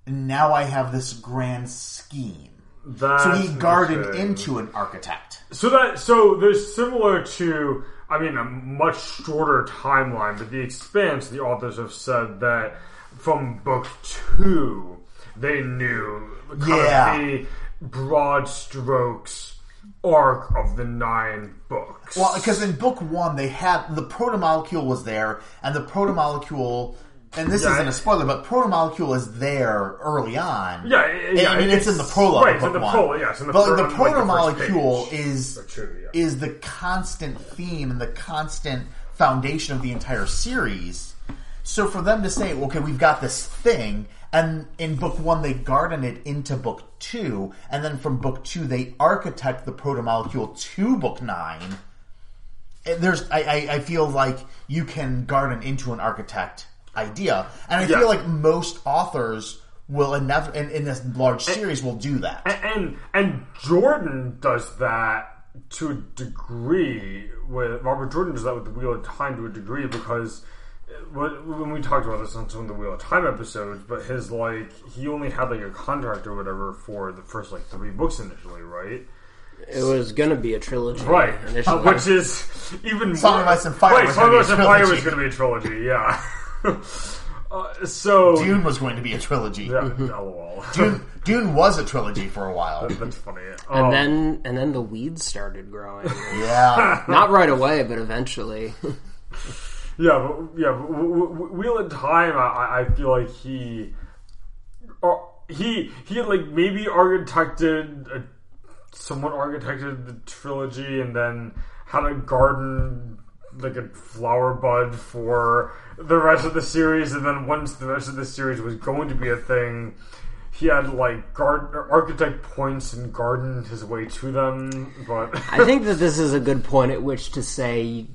[0.07, 2.49] now I have this grand scheme.
[2.85, 4.15] That's So he interesting.
[4.15, 5.41] into an architect.
[5.51, 11.27] So that so there's similar to I mean a much shorter timeline, but the expanse
[11.29, 12.75] the authors have said that
[13.17, 14.97] from book two
[15.35, 17.15] they knew kind Yeah.
[17.15, 17.45] of the
[17.81, 19.53] broad strokes
[20.03, 22.15] arc of the nine books.
[22.15, 26.95] Well, because in book one they had the protomolecule was there, and the protomolecule,
[27.37, 30.87] and this Yeah, isn't a spoiler, but protomolecule is there early on.
[30.87, 32.45] Yeah, yeah, I mean it's, in the prologue.
[32.45, 35.11] right, of it's in book the prologue, it's in the but the on, like, protomolecule
[35.11, 36.09] is yeah.
[36.13, 41.15] is the constant theme and the constant foundation of the entire series.
[41.63, 45.53] So for them to say, okay, we've got this thing, and in book one they
[45.53, 50.97] garden it into book two, and then from book two they architect the protomolecule to
[50.97, 51.77] book nine.
[52.83, 56.67] There's, I, I, I feel like you can garden into an architect
[56.97, 57.99] idea, and I Yeah.
[57.99, 62.41] feel like most authors will inev- in, in this large series will do that.
[62.63, 65.31] and and Jordan does that
[65.71, 67.29] to a degree.
[67.47, 70.43] With Robert Jordan does that with the Wheel of Time to a degree because
[70.89, 73.83] uh, when when we talked about this on some of the Wheel of Time episodes,
[73.87, 77.65] but his like he only had like a contract or whatever for the first like
[77.67, 79.01] three books initially, right?
[79.69, 81.05] It was going to be a trilogy.
[81.05, 81.81] Right, Initially.
[81.83, 83.41] which is even Song more.
[83.43, 85.27] of Ice and Fire Right, was Song of Ice and Fire was going to be
[85.27, 85.85] a trilogy.
[85.85, 86.21] Yeah.
[87.51, 89.65] uh, so Dune was going to be a trilogy.
[89.65, 90.63] yeah, lol.
[90.73, 92.87] Dune, Dune was a trilogy for a while.
[92.89, 93.41] That's funny.
[93.69, 96.07] and Um, then and then the weeds started growing.
[96.37, 97.03] Yeah.
[97.07, 98.73] Not right away, but eventually.
[99.97, 100.71] Yeah, but, yeah.
[100.71, 103.93] But w- w- Wheel of Time, I, I feel like he,
[105.01, 108.23] or he, he had like maybe architected, a,
[108.93, 111.53] someone architected the trilogy, and then
[111.85, 113.19] had a garden,
[113.57, 118.07] like a flower bud for the rest of the series, and then once the rest
[118.09, 119.95] of the series was going to be a thing.
[120.51, 125.83] He had like guard architect points and gardened his way to them, but I think
[125.83, 128.07] that this is a good point at which to say you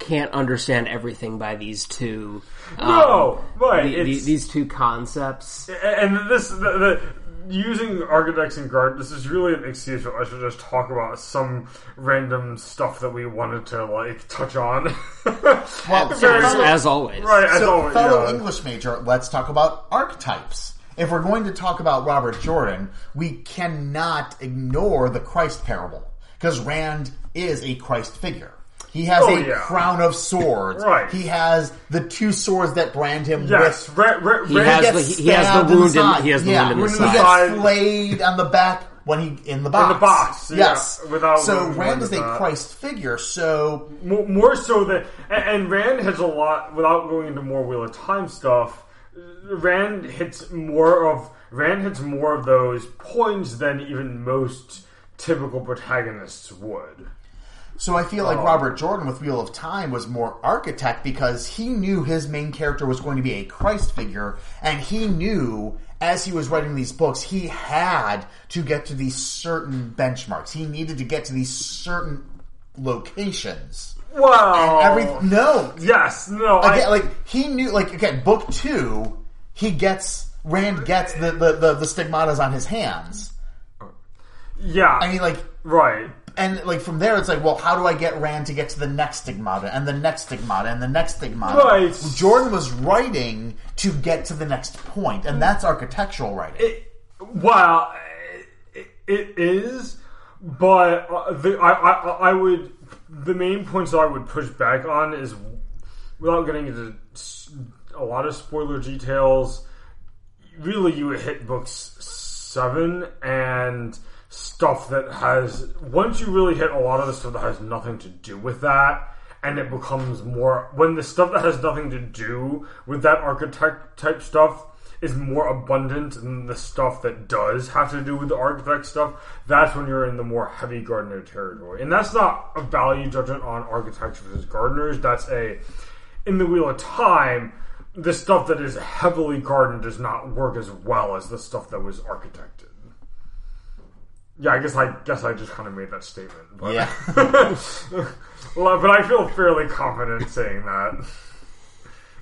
[0.00, 2.42] can't understand everything by these two.
[2.78, 3.84] um, no, right?
[3.84, 5.68] the- the- these two concepts.
[5.84, 7.00] and this the, the
[7.48, 11.18] using architects and guard this is really an excuse for us to just talk about
[11.18, 14.84] some random stuff that we wanted to like touch on
[15.24, 17.22] Well, As, as always.
[17.22, 18.30] right as so always fellow yeah.
[18.30, 20.72] English major, let's talk about archetypes.
[20.96, 26.60] If we're going to talk about Robert Jordan, we cannot ignore the Christ parable because
[26.60, 28.53] Rand is a Christ figure.
[28.94, 29.54] He has Oh, a yeah.
[29.58, 30.82] crown of swords.
[30.84, 31.10] Right.
[31.10, 33.98] He has the two swords that brand him yes with.
[33.98, 36.44] re, re, He has gets the- he has the stabbed in wound in- he has
[36.44, 36.68] the yeah.
[36.68, 37.12] wound in the He side.
[37.12, 37.56] gets Side.
[37.60, 39.82] flayed on the back when he in the box.
[39.88, 41.00] In the box, yeah, yes.
[41.10, 42.36] without so wound Rand is a with that.
[42.38, 43.18] Christ figure.
[43.18, 47.64] So more, more so than and, and Rand has a lot without going into more
[47.64, 48.80] Wheel of Time stuff.
[49.50, 54.86] Rand hits more of Rand hits more of those points than even most
[55.18, 57.06] typical protagonists would.
[57.76, 58.44] So I feel like oh.
[58.44, 62.86] Robert Jordan with Wheel of Time was more architect because he knew his main character
[62.86, 66.92] was going to be a Christ figure, and he knew as he was writing these
[66.92, 70.52] books he had to get to these certain benchmarks.
[70.52, 72.24] He needed to get to these certain
[72.76, 73.96] locations.
[74.14, 74.80] Wow.
[74.80, 76.58] Every no, Yes, no.
[76.58, 79.18] I, again, like he knew, like again, book two,
[79.52, 83.32] he gets Rand gets the the, the, the stigmatas on his hands.
[84.60, 84.98] yeah.
[85.00, 86.10] I mean, like right.
[86.36, 88.80] And like from there, it's like, well, how do I get Rand to get to
[88.80, 91.58] the next stigmata and the next stigmata and the next stigmata?
[91.58, 92.14] Right.
[92.16, 96.60] Jordan was writing to get to the next point, and that's architectural writing.
[96.60, 97.94] It, well,
[98.74, 99.98] it, it is,
[100.40, 102.72] but uh, the, I, I, I would.
[103.08, 105.34] The main points I would push back on is,
[106.18, 106.94] without getting into
[107.96, 109.66] a lot of spoiler details,
[110.58, 111.70] really you would hit books
[112.00, 113.96] seven and
[114.34, 115.68] stuff that has.
[115.80, 118.60] Once you really hit a lot of the stuff that has nothing to do with
[118.60, 123.18] that, and it becomes more when the stuff that has nothing to do with that
[123.18, 124.66] architect type stuff
[125.00, 129.14] is more abundant than the stuff that does have to do with the architect stuff,
[129.46, 131.82] that's when you're in the more heavy gardener territory.
[131.82, 134.98] And that's not a value judgment on architects versus gardeners.
[134.98, 135.58] That's a
[136.26, 137.52] in the Wheel of Time,
[137.94, 141.80] the stuff that is heavily gardened does not work as well as the stuff that
[141.80, 142.73] was architected.
[144.38, 146.56] Yeah, I guess I guess I just kind of made that statement.
[146.56, 146.90] But Yeah.
[148.56, 151.06] well, but I feel fairly confident saying that.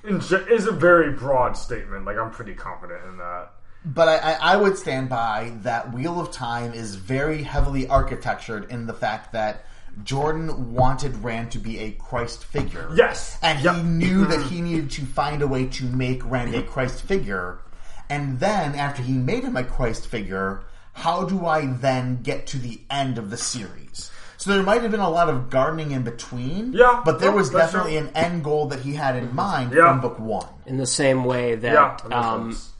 [0.05, 2.05] Ge- is a very broad statement.
[2.05, 3.51] Like I'm pretty confident in that.
[3.85, 8.69] But I, I, I would stand by that Wheel of Time is very heavily architectured
[8.71, 9.65] in the fact that
[10.03, 12.89] Jordan wanted Rand to be a Christ figure.
[12.95, 13.37] Yes.
[13.41, 13.75] And Yep.
[13.75, 14.49] he knew that mm-hmm.
[14.49, 17.59] he needed to find a way to make Rand a Christ figure.
[18.09, 22.57] And then, after he made him a Christ figure, how do I then get to
[22.57, 24.09] the end of the series?
[24.37, 26.73] So there might have been a lot of gardening in between.
[26.73, 28.07] Yeah, But there was definitely true.
[28.09, 29.87] an end goal that he had in mind Yeah.
[29.89, 30.47] from book one.
[30.65, 31.55] In the same way Yeah.
[31.57, 32.71] that that um, sense.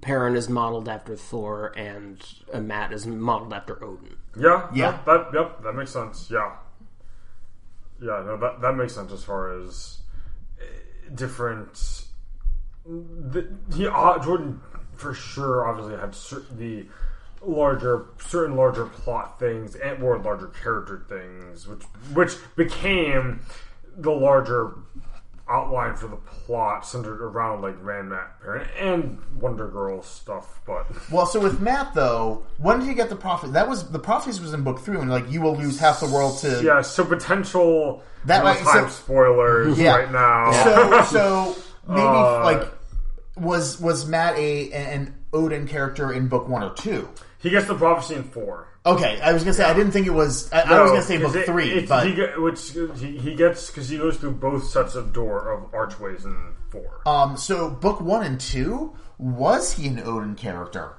[0.00, 2.20] Perrin is modeled after Thor and
[2.52, 4.16] uh, Mat is modeled after Odin.
[4.36, 4.66] Yeah.
[4.74, 4.90] Yeah.
[4.92, 6.28] Yep, that yep, that makes sense.
[6.30, 6.52] Yeah.
[8.00, 9.98] Yeah, no, that that makes sense as far as
[10.60, 10.64] eh,
[11.14, 12.04] different.
[12.84, 14.60] The, he uh, Jordan
[14.94, 16.86] for sure obviously had cer- the
[17.44, 21.82] larger certain larger plot things and more larger character things, which
[22.14, 23.40] which became
[23.96, 24.72] the larger
[25.50, 28.30] outline for the plot centered around like Rand Mat
[28.78, 33.16] and Wonder Girl stuff, but Well, so with Mat though, when did he get the
[33.16, 33.52] prophet?
[33.52, 36.06] That was the prophecy was in book three, when like you will lose half the
[36.06, 36.62] world to.
[36.62, 39.96] Yeah, so potential That that might- time so- spoilers Yeah.
[39.96, 40.52] right now.
[40.64, 41.56] So, so
[41.88, 42.68] maybe Uh, like
[43.36, 47.08] was was Mat a an Odin character in book one or two?
[47.38, 48.68] he gets the prophecy in four.
[48.84, 50.52] Okay, I was gonna say I didn't think it was.
[50.52, 53.34] I, I was gonna say book it- three, it- but he get, which he, he
[53.34, 56.36] gets because he goes through both sets of door of archways in
[56.70, 57.00] four.
[57.06, 60.96] um, so book one and two was he an Odin character?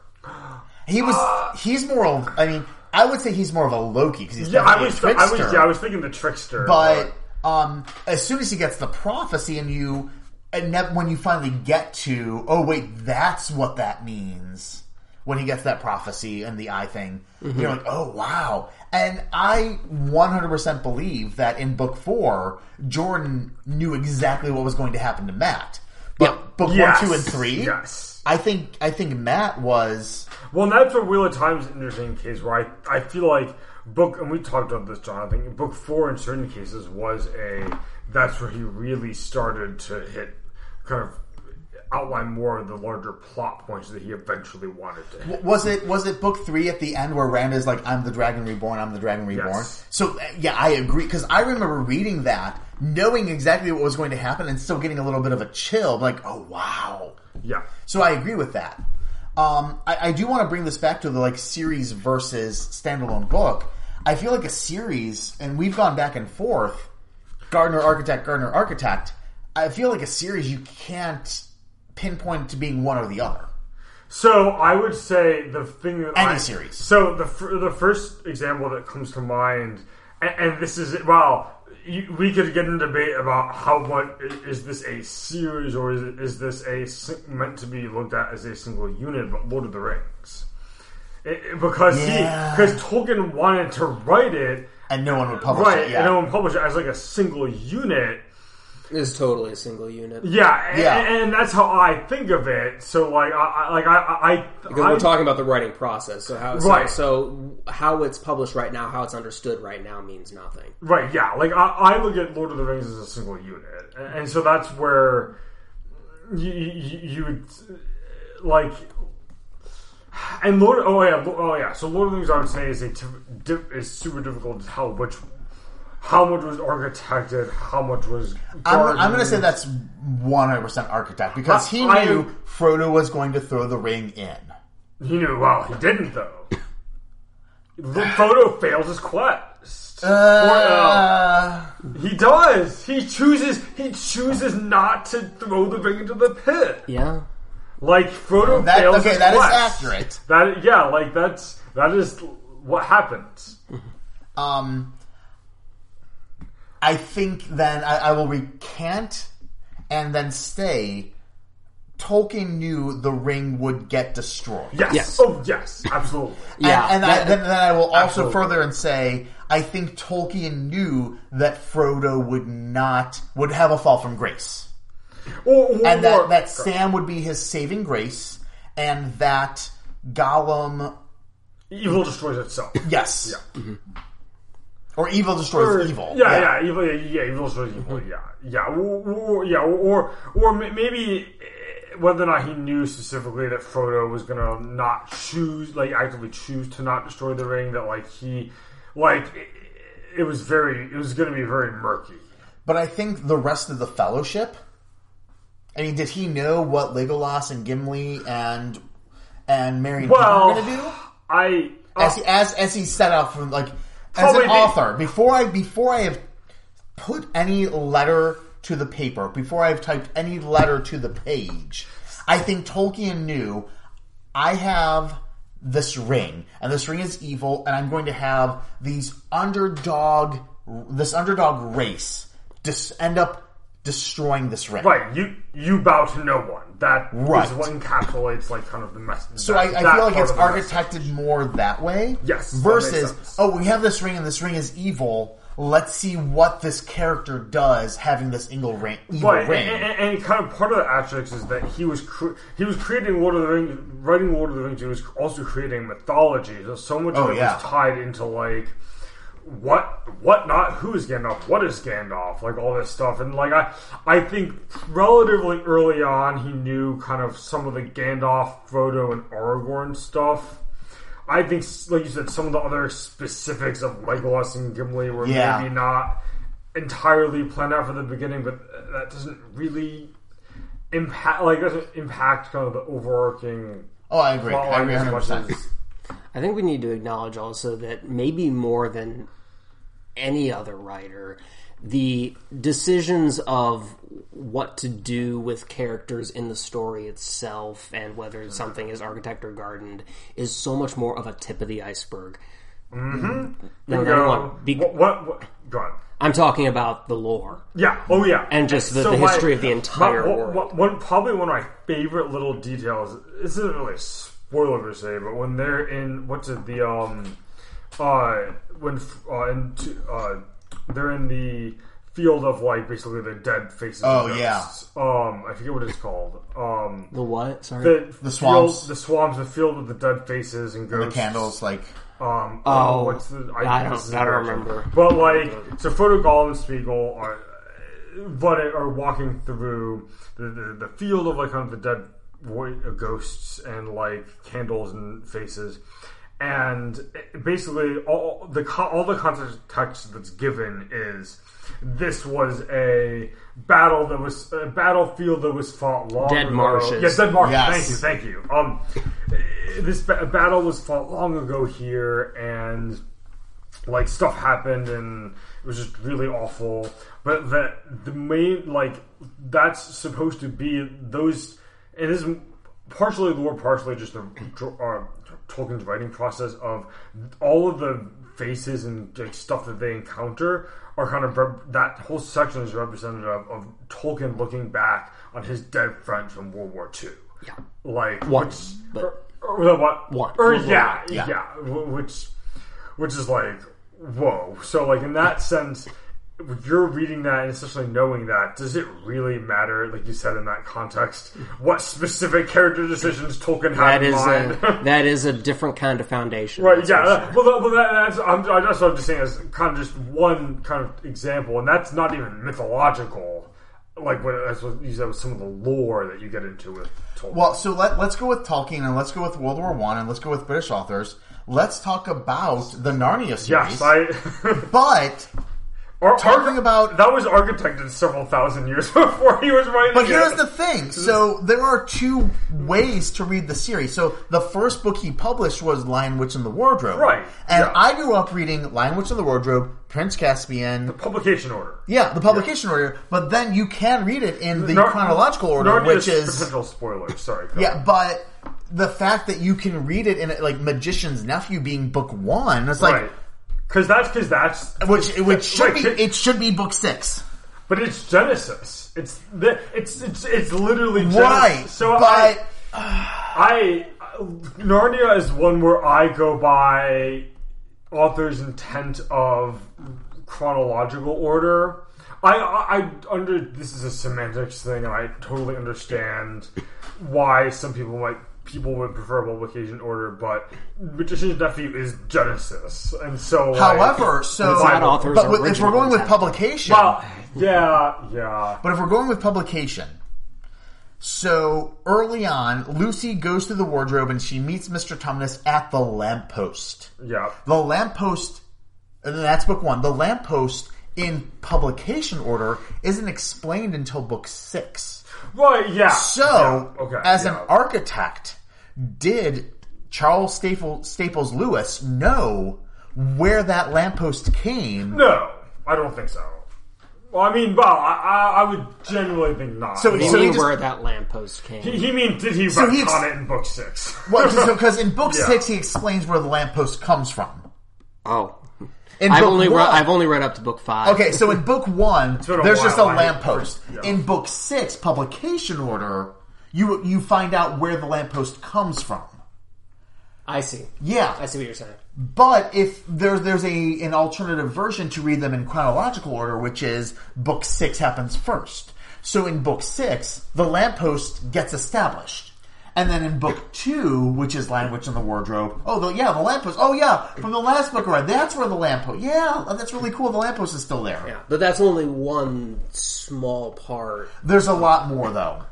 [0.87, 1.15] He was.
[1.59, 2.29] he's more of.
[2.37, 5.03] I mean, I would say he's more of a Loki because he's yeah, I was,
[5.03, 7.13] a I was, yeah, I was thinking the trickster, but
[7.43, 10.09] um, as soon as he gets the prophecy and you
[10.53, 14.83] and that when you finally get to oh wait that's what that means
[15.25, 17.59] when he gets that prophecy and the eye thing mm-hmm.
[17.59, 24.51] you're like oh wow and i 100% believe that in book four jordan knew exactly
[24.51, 25.79] what was going to happen to mat
[26.17, 26.41] but Yeah.
[26.57, 28.21] book Yes, one two and three yes.
[28.25, 31.73] i think i think mat was Well, and that's where Wheel of Time is an
[31.73, 32.53] interesting case where
[32.87, 35.55] I, I feel like book and we talked about this, Jonathan.
[35.55, 37.79] Book four in certain cases was a
[38.11, 40.35] that's where he really started to hit
[40.85, 41.19] kind of
[41.93, 45.43] outline more of the larger plot points that he eventually wanted to hit.
[45.43, 48.11] Was it was it book three at the end where Rand is like, "I'm the
[48.11, 49.49] Dragon Reborn, I'm the Dragon Reborn"?
[49.49, 49.85] Yes.
[49.89, 54.11] So uh, yeah, I agree because I remember reading that, knowing exactly what was going
[54.11, 57.13] to happen, and still getting a little bit of a chill, like, "Oh wow!"
[57.43, 57.63] Yeah.
[57.85, 58.81] So I agree with that.
[59.35, 63.29] Um, I, I do want to bring this back to the like series versus standalone
[63.29, 63.65] book.
[64.05, 66.89] I feel like a series, and we've gone back and forth.
[67.49, 69.13] Gardener Architect, Gardener Architect.
[69.55, 71.43] I feel like a series you can't
[71.95, 73.45] pinpoint to being one or the other.
[74.09, 76.75] So I would say the thing that Any I, series.
[76.75, 77.25] So the
[77.59, 79.79] the first example that comes to mind,
[80.21, 81.51] and, and this is well,
[81.85, 86.01] you, we could get into debate about how much is this a series or is
[86.03, 86.85] it, is this a
[87.31, 89.31] meant to be looked at as a single unit?
[89.31, 90.45] But Lord of the Rings,
[91.25, 92.51] it- because Yeah.
[92.51, 95.89] he because Tolkien wanted to write it And no one would publish right, it.
[95.91, 95.97] Yeah.
[95.97, 98.21] and no one published it as like a single unit.
[98.95, 100.23] Is totally a single unit.
[100.25, 101.23] Yeah, Yeah.
[101.23, 102.83] And, that's how I think of it.
[102.83, 106.37] So like, I, like I, I Because I, we're talking about the writing process, so
[106.37, 106.89] how Right.
[106.89, 110.71] so, so how it's published right now, how it's understood right now means nothing.
[110.81, 111.33] Right, yeah.
[111.33, 114.29] Like I, I look at Lord of the Rings as a single unit, and, and
[114.29, 115.39] so that's where
[116.35, 117.45] you, you, you would
[118.43, 118.73] like.
[120.43, 121.73] And Lord, oh yeah, oh yeah.
[121.73, 124.67] So Lord of the Rings, I would say, is a di- is super difficult to
[124.67, 125.15] tell which,
[126.05, 128.35] how much was architected, how much was.
[128.65, 133.09] I'm, I'm going to say that's 100% architect because he I- I- knew Frodo was
[133.09, 134.37] going to throw the ring in.
[135.01, 135.39] he knew.
[135.39, 136.31] Well, he didn't though.
[137.79, 140.03] Frodo fails his quest.
[140.03, 140.51] Uh, Or,
[141.87, 142.85] uh, he does.
[142.85, 143.63] He chooses.
[143.77, 146.83] He chooses not to throw the ring into the pit.
[146.87, 147.21] Yeah.
[147.79, 149.53] Like Frodo that, fails okay, his that is quest.
[149.83, 150.19] accurate.
[150.27, 152.19] That yeah, like that's that is
[152.63, 153.57] what happens.
[154.37, 154.93] Um,
[156.83, 159.27] I think then I, I will recant
[159.89, 161.11] and then stay.
[161.97, 164.67] Tolkien knew the ring would get destroyed.
[164.73, 164.93] Yes.
[164.93, 165.19] Yes.
[165.21, 166.35] Oh yes, absolutely.
[166.59, 166.85] Yeah.
[166.91, 167.95] and, and I, then, then I will also
[168.27, 168.33] Absolutely.
[168.33, 173.99] further and say I think Tolkien knew that Frodo would not would have a fall
[173.99, 174.67] from grace,
[175.45, 178.39] Or, or, and or- that that Sam would be his saving grace,
[178.75, 179.69] and that
[180.11, 180.97] Gollum,
[181.69, 182.71] evil destroys itself.
[182.89, 183.61] yes, Yeah.
[183.61, 183.75] Mm-hmm.
[184.95, 186.13] Or evil destroys Or- evil.
[186.15, 186.85] Yeah, yeah, evil.
[186.85, 188.01] Yeah, yeah evil destroys evil.
[188.01, 193.61] Yeah, yeah, or, yeah, or or maybe eh, whether or not he knew specifically that
[193.61, 197.71] Frodo was gonna not choose, like actively choose to not destroy the ring.
[197.71, 198.51] That like he,
[198.95, 199.47] like it,
[200.19, 202.15] it was very, it was gonna be very murky.
[202.65, 204.55] But I think the rest of the Fellowship.
[205.75, 208.79] I mean, did he know what Legolas and Gimli and
[209.47, 210.91] and Merry Well, were going to do?
[211.29, 213.69] I as uh, he, as as he set out from like
[214.15, 216.19] as an author before I before I have
[216.95, 221.87] put any letter to the paper before I've typed any letter to the page,
[222.27, 223.69] I think Tolkien knew
[224.33, 225.19] I have
[225.61, 230.37] this ring and this ring is evil and I'm going to have these underdog
[230.89, 232.27] this underdog race
[232.63, 233.43] just end up
[233.83, 234.83] destroying this ring.
[234.83, 235.15] right.
[235.15, 236.72] You you bow to no one.
[236.83, 237.49] That is Right.
[237.55, 239.27] what encapsulates like kind of the mess.
[239.35, 242.17] So I, I feel like it's architected more that way.
[242.25, 243.35] Yes, that Versus, sense.
[243.39, 245.39] oh, we have this ring and this ring is evil.
[245.55, 248.97] Let's see what this character does having this evil ring.
[249.11, 249.67] Evil Right, ring.
[249.69, 252.01] and, and, and kind of part of the aspects is that he was
[252.57, 254.81] he was creating Lord of the Rings, writing Lord of the Rings.
[254.81, 256.57] He was also creating mythology.
[256.65, 257.53] So so much Oh, of it yeah.
[257.53, 258.67] was tied into like
[259.45, 263.19] what what not who is Gandalf, what is Gandalf, like all this stuff.
[263.19, 263.73] And like I
[264.05, 264.53] I think
[264.89, 270.59] relatively early on he knew kind of some of the Gandalf, Frodo, and Aragorn stuff.
[271.27, 275.25] I think, like you said, some of the other specifics of Legolas and Gimli were
[275.25, 275.59] Yeah.
[275.61, 276.17] maybe not
[276.75, 278.59] entirely planned out from the beginning, but
[278.91, 280.09] that doesn't really
[280.91, 283.85] impact, like, doesn't impact kind of the overarching.
[284.11, 284.53] oh, I agree.
[284.53, 285.55] I agree as 100.
[286.33, 289.27] Much percent as- I think we need to acknowledge also that maybe more than
[290.15, 291.37] any other writer,
[291.81, 293.95] the decisions of
[294.29, 299.51] what to do with characters in the story itself and whether something is architect or
[299.51, 300.03] gardened
[300.35, 302.37] is so much more of a tip of the iceberg.
[302.93, 303.65] Mm-hmm.
[303.91, 305.93] You go, what, what, what, go on.
[306.21, 307.63] I'm talking about the lore.
[307.75, 308.01] Yeah.
[308.09, 308.47] Oh, yeah.
[308.49, 310.77] And just the- the history of the entire my- world.
[310.77, 313.19] One, probably one of my favorite little details.
[313.41, 313.97] This isn't really
[314.53, 317.35] spoiler per se, but when they're in what's it the um
[317.99, 318.99] uh when
[319.31, 319.75] uh, in,
[320.11, 320.35] uh
[320.93, 321.75] they're in the
[322.13, 324.03] field of like basically the dead faces.
[324.05, 324.63] Oh, of yeah.
[324.95, 326.39] Um, I forget what it's called.
[326.55, 327.65] Um, The what?
[327.65, 327.83] Sorry.
[327.83, 328.81] the The swamps.
[328.81, 331.15] field, the swamps, the field with the dead faces and ghosts.
[331.15, 331.81] The candles, like
[332.21, 333.51] Um, Oh, what's the?
[333.57, 334.85] I don't- I don't remember.
[334.93, 337.37] But like, so Frodo, Gollum, and Sméagol are,
[338.39, 342.05] but are walking through the, the, the field of like kind of the dead vo-
[342.05, 345.79] uh, ghosts and like candles and faces,
[346.41, 346.99] and
[347.43, 351.39] basically all the all the context that's given is
[351.81, 356.55] this was a battle that was a battlefield that was fought long Dead ago.
[356.55, 357.01] marshes.
[357.01, 357.53] Yes, dead marshes.
[357.53, 357.99] Yes.
[358.01, 358.55] Thank you, thank you.
[358.55, 358.79] Um,
[359.81, 362.99] this ba- battle was fought long ago here, and
[363.87, 365.31] like stuff happened, and
[365.63, 366.89] it was just really awful.
[367.23, 368.95] But that the main like
[369.49, 371.57] that's supposed to be those,
[371.97, 372.37] and this is
[372.89, 375.03] partially lore, partially just the uh,
[375.47, 376.85] Tolkien's writing process of
[377.39, 381.97] all of the faces and like, stuff that they encounter are kind of rep- that
[381.99, 386.73] whole section is representative of, of Tolkien looking back on his dead friends from World
[386.73, 387.09] War II.
[387.47, 387.55] Yeah.
[387.83, 388.55] Like One, which,
[388.93, 389.03] but-
[389.41, 390.11] or, or what?
[390.11, 390.33] One.
[390.39, 391.43] Or yeah, yeah, Yeah.
[391.61, 392.27] which
[392.95, 393.59] which is like
[393.99, 394.57] whoa.
[394.63, 395.93] So like in that sense, when
[396.65, 399.87] you're reading that and especially knowing that, does it really matter?
[399.87, 401.29] Like you said in that context,
[401.59, 404.51] what specific character decisions Tolkien had That in is mind?
[404.63, 406.63] a that is a different kind of foundation.
[406.63, 407.27] Right, yeah.
[407.27, 407.43] for sure.
[407.43, 409.97] Well, that, well that, that's I'm, that's what I'm just saying is kind of just
[409.97, 413.49] one kind of example, and that's not even mythological.
[413.95, 416.71] Like what that's what you said with some of the lore that you get into
[416.71, 417.33] with Tolkien.
[417.33, 420.07] Well, so let, let's go with Tolkien and let's go with World War One and
[420.07, 421.17] let's go with British authors.
[421.45, 423.49] Let's talk about the Narnia series.
[423.49, 424.07] yes, I.
[424.71, 425.27] but
[426.17, 429.93] Talking about that was architected several thousand years before he was writing.
[429.93, 430.09] But it.
[430.09, 430.91] here's the thing.
[430.91, 433.93] So there are two ways to read the series.
[433.93, 436.99] So the first book he published was Lion Witch and the Wardrobe.
[436.99, 437.73] Right, And yeah.
[437.75, 440.87] I grew up reading Lion Witch and the Wardrobe, Prince Caspian.
[440.87, 441.75] The publication order.
[441.87, 442.99] yeah, the publication order.
[443.09, 446.63] But then you can read it in the Nar- chronological order, Narnia which is potential
[446.63, 447.19] spoilers.
[447.19, 447.47] Sorry.
[447.57, 447.77] yeah.
[447.77, 447.85] on.
[447.85, 448.27] But
[448.71, 452.81] the fact that you can read it in like Magician's Nephew being book one, it's
[452.81, 453.11] like right.
[453.73, 457.23] Because that's because that's which which should Right, be it should be book six.
[457.67, 458.93] But it's Genesis.
[458.95, 461.19] It's the it's it's it's literally Genesis.
[461.19, 461.67] Right.
[461.67, 463.87] So but I, I
[464.59, 467.23] Narnia is one where I go by
[467.89, 469.59] author's intent of
[470.27, 471.85] chronological order.
[472.21, 476.47] I, I I under this is a semantics thing, and I totally understand
[476.99, 483.19] why some people might people would prefer publication order, but Magician's Nephew is Genesis, and
[483.19, 487.03] so like, however, so It's author's but with- if we're going with publication, well,
[487.35, 488.57] yeah, yeah.
[488.61, 489.87] But if we're going with publication,
[490.99, 494.95] so early on, Lucy goes to the wardrobe and she meets Mr.
[494.97, 496.91] Tumnus at the lamppost.
[497.03, 497.29] Yeah.
[497.45, 498.41] The lamppost,
[499.03, 499.81] and that's book one.
[499.81, 505.02] The lamppost in publication order isn't explained until book six.
[505.33, 505.89] Right, yeah.
[505.89, 506.97] So, Yeah, okay.
[507.03, 507.41] as yeah.
[507.41, 508.37] an architect,
[508.97, 509.51] did
[509.89, 512.59] Charles Staple, Staples Lewis know
[512.95, 514.95] where that lamppost came?
[514.97, 515.31] No,
[515.67, 516.21] I don't think so.
[517.11, 519.77] Well, I mean, well, I, I, I would genuinely think not.
[519.77, 521.61] So- He so knew he just- where that lamppost came.
[521.61, 523.95] he, he mean, did he So retcon he ex- it in book six?
[524.09, 525.25] Well, because in book Yeah.
[525.27, 527.51] six he explains where the lamppost comes from.
[528.05, 528.35] oh,
[528.99, 530.93] In I've book only one, read, I've only read up to book five.
[530.95, 533.59] Okay, so in book one, been a there's just a lamppost.
[533.73, 533.81] yeah.
[533.83, 536.13] In book six, publication order,
[536.51, 539.03] you you find out where the lamppost comes from.
[540.27, 540.65] I see.
[540.81, 541.73] Yeah, I see what you're saying.
[541.97, 546.63] but if there's there's a an alternative version to read them in chronological order, which
[546.63, 548.71] is book six happens first.
[549.01, 552.32] So in book six, the lamppost gets established.
[552.75, 556.11] And then in book two, which is Lion Witch in the Wardrobe, oh, the, yeah,
[556.11, 556.57] the lamppost.
[556.59, 558.99] Oh, yeah, from the last book I read, that's where the lamppost.
[558.99, 560.11] Yeah, that's really cool.
[560.11, 561.03] The lamppost is still there.
[561.07, 564.09] Yeah, but that's only one small part.
[564.23, 565.43] There's a lot more though.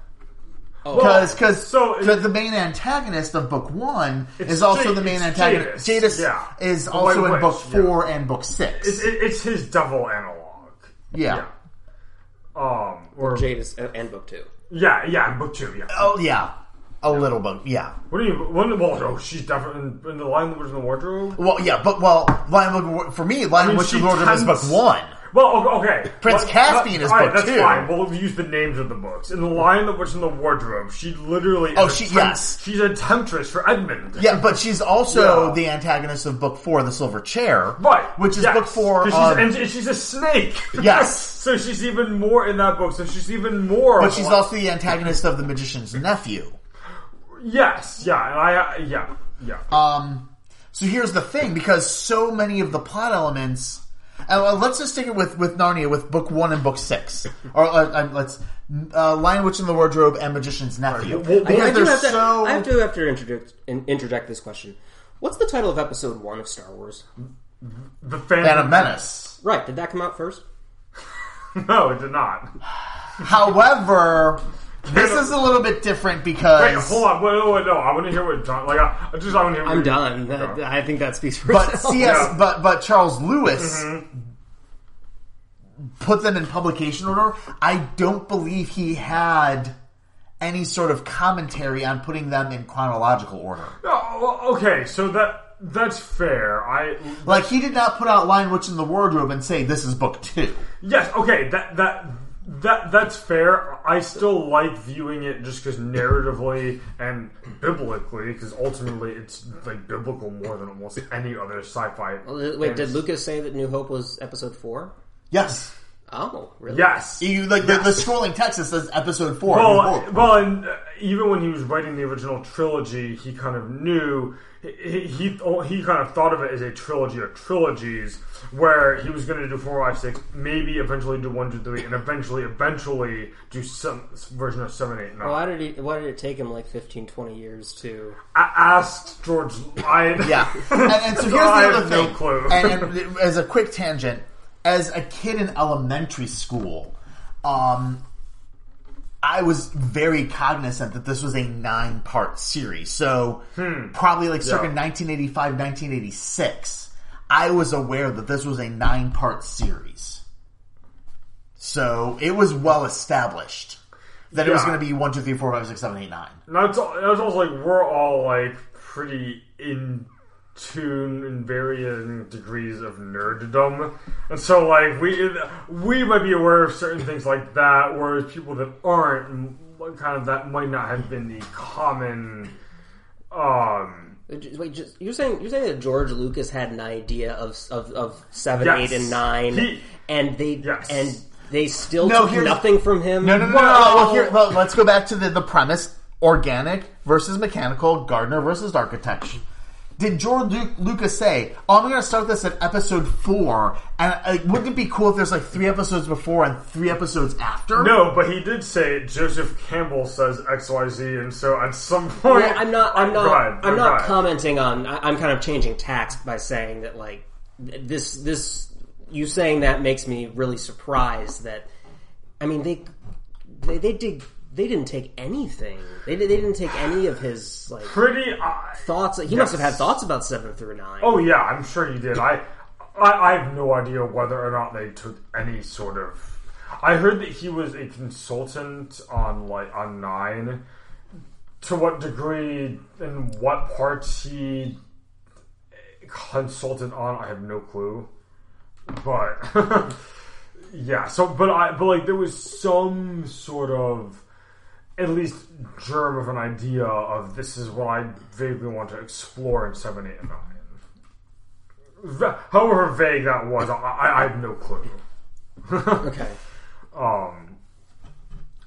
[0.83, 5.03] Oh, Because because so- the, the main antagonist of book one is also Jade- the
[5.03, 5.85] main antagonist.
[5.85, 6.47] Jadis, Jadis yeah.
[6.59, 7.81] is The also in Witch, book yeah.
[7.83, 8.87] four and book six.
[8.87, 10.71] It's, it, it's his double analog.
[11.13, 11.45] yeah.
[12.55, 14.43] Um, or Jadis uh, and book two.
[14.71, 15.73] yeah, yeah, book two.
[15.77, 15.85] Yeah.
[15.99, 16.51] Oh yeah,
[17.03, 17.65] a little bit.
[17.65, 17.93] Yeah.
[18.09, 18.33] What do you?
[18.33, 21.35] When, well, oh, she's definitely in, in the Lion was in the wardrobe.
[21.37, 24.43] Well, yeah, but well, Lion for me, Lion mean, Witch she and Lord of is
[24.43, 25.03] book one.
[25.33, 26.11] Well, okay.
[26.19, 27.57] Prince Well, Caspian that- is book that's two.
[27.57, 27.87] fine.
[27.87, 29.31] We'll use the names of the books.
[29.31, 31.73] In the Lion, the Witch, and the Wardrobe, she literally.
[31.77, 32.61] Oh, she- temp- yes.
[32.61, 34.17] She's a temptress for Edmund.
[34.19, 35.53] Yeah, but she's also Yeah.
[35.53, 38.03] the antagonist of book four, The Silver Chair, Right.
[38.19, 38.53] Which is yes.
[38.53, 39.05] book four.
[39.05, 40.53] She's, and she's a snake.
[40.81, 41.17] Yes.
[41.17, 42.91] so she's even more in that book.
[42.91, 44.01] So she's even more.
[44.01, 46.51] but she's also the antagonist of the Magician's Nephew.
[47.43, 48.03] Yes.
[48.05, 48.27] Yeah.
[48.29, 48.77] And I.
[48.77, 49.15] Yeah.
[49.45, 49.59] Yeah.
[49.71, 50.29] Um,
[50.71, 53.79] so here's the thing, because so many of the plot elements.
[54.29, 57.65] Uh, let's just stick it with, with Narnia with book one and book six, or
[57.65, 58.39] uh, uh, let's
[58.93, 61.19] uh, Lion Witch in the Wardrobe and Magician's Nephew.
[61.19, 62.09] Well, well, I, I do they're have to.
[62.09, 64.77] so I have to have to interject in, interject this question.
[65.19, 67.03] What's the title of episode one of Star Wars?
[68.03, 69.39] the Phantom, Phantom Menace.
[69.43, 70.43] Right, did that come out first?
[71.67, 72.49] No, it did not.
[72.61, 74.41] However,
[74.83, 77.21] this is a little bit different because Wait, hold on.
[77.21, 77.73] Wait, wait, wait, no.
[77.77, 78.65] I want to hear what John.
[78.65, 79.65] Like, I, I just I want to hear.
[79.65, 80.27] What I'm you- done.
[80.27, 80.63] That- No.
[80.63, 81.93] I think that speaks for But itself.
[81.93, 82.35] CS, Yeah.
[82.37, 84.19] but but Charles Lewis Mm-hmm.
[85.99, 87.33] put them in publication order.
[87.61, 89.75] I don't believe he had
[90.39, 93.65] any sort of commentary on putting them in chronological order.
[93.83, 96.67] Oh, well, okay, so that that's fair.
[96.67, 99.85] I Like he did not put out Lion Witch in the Wardrobe and say this
[99.85, 100.55] is book two.
[100.81, 102.05] yes, okay, that that
[102.59, 103.79] that that's fair.
[103.87, 107.29] I still like viewing it just because narratively and
[107.61, 112.19] biblically, because ultimately it's like biblical more than almost any other sci-fi.
[112.27, 112.89] Wait, did.
[112.89, 114.93] Lucas say that New Hope was episode four?
[115.29, 115.73] Yes.
[116.13, 116.77] Oh, really?
[116.77, 117.21] Yes.
[117.21, 119.57] You like the, the scrolling text that says episode four.
[119.59, 120.13] in Well, book.
[120.13, 124.35] well, and uh, even when he was writing the original trilogy, he kind of knew
[124.61, 128.17] he he, he kind of thought of it as a trilogy of trilogies,
[128.51, 131.83] where he was going to do four, five, six, maybe eventually do one, two, three,
[131.83, 135.29] and eventually, eventually do some version of seven, eight, nine.
[135.29, 135.81] Why did he?
[135.81, 138.13] Why did it take him like 15, 20 years to?
[138.35, 139.53] I asked George.
[139.77, 142.15] I Yeah, and, and so here's the I other have no thing.
[142.15, 142.47] clue.
[142.51, 144.21] And, and as a quick tangent,
[144.63, 146.95] as a kid in elementary school,
[147.43, 148.03] um,
[149.23, 152.89] I was very cognizant that this was a nine-part series.
[152.89, 153.43] So
[153.93, 154.75] probably like circa Hmm.
[154.75, 154.83] Yeah.
[154.83, 156.89] 1985, 1986,
[157.29, 160.21] I was aware that this was a nine-part series.
[161.55, 163.77] So it was well established
[164.31, 166.29] that it was going to be one, two, three, four, five, six, seven, eight, nine.
[166.47, 170.05] Now it's, al- it's also like we're all like pretty in
[170.61, 173.97] tune in varying degrees of nerddom,
[174.29, 175.29] and so like we
[175.69, 179.57] we might be aware of certain things like that, whereas people that aren't,
[179.97, 182.49] kind of that might not have been the common.
[183.31, 187.91] Um, Wait, just, you're saying you're saying that George Lucas had an idea of of,
[187.91, 188.91] of seven, Yes.
[188.91, 190.89] eight, and nine, He- and they Yes.
[190.89, 191.17] and
[191.51, 193.25] they still No, took nothing from him.
[193.25, 193.55] No, no, no, no.
[193.57, 198.39] Well- Well, here, well, let's go back to the, the premise: organic versus mechanical, Gardener
[198.41, 199.39] versus architecture.
[200.01, 204.13] Did George Lu- Lucas say, "Oh, I'm going to start this at episode four, and
[204.25, 207.83] uh, wouldn't it be cool if there's like three episodes before and three episodes after?"
[207.83, 212.09] no, but he did say Joseph Campbell says X Y Z, and so at some
[212.09, 212.97] point, Well, I'm not.
[212.97, 213.25] I'm not.
[213.25, 214.07] Go ahead, I'm not ahead.
[214.07, 214.87] commenting on.
[214.87, 217.23] I- I'm kind of changing tax by saying that like
[217.59, 218.15] this.
[218.15, 218.73] This
[219.11, 221.43] you saying that makes me really surprised.
[221.43, 221.67] That
[222.39, 222.83] I mean they
[223.61, 224.23] they, they did
[224.53, 225.79] they didn't take anything.
[226.05, 228.33] They they didn't take any of his like Pretty.
[228.33, 228.53] Uh,
[228.85, 229.21] thoughts.
[229.21, 231.01] He must have had thoughts about seven through nine.
[231.03, 232.17] Oh yeah, I'm sure he did.
[232.17, 232.41] I,
[232.99, 236.39] I I have no idea whether or not they took any sort of.
[236.81, 240.65] I heard that he was a consultant on like on Nine.
[241.65, 244.79] To what degree and what parts he
[246.07, 248.09] consulted on, I have no clue.
[249.05, 249.45] But
[250.73, 254.23] yeah, so but I but like there was some sort of
[254.97, 255.35] at least
[255.85, 260.07] germ of an idea of this is what I vaguely want to explore in seven,
[260.07, 260.37] eight, and nine.
[262.03, 264.89] Va- However vague that was, I, I, I have no clue.
[265.71, 266.27] okay.
[266.95, 267.57] Um,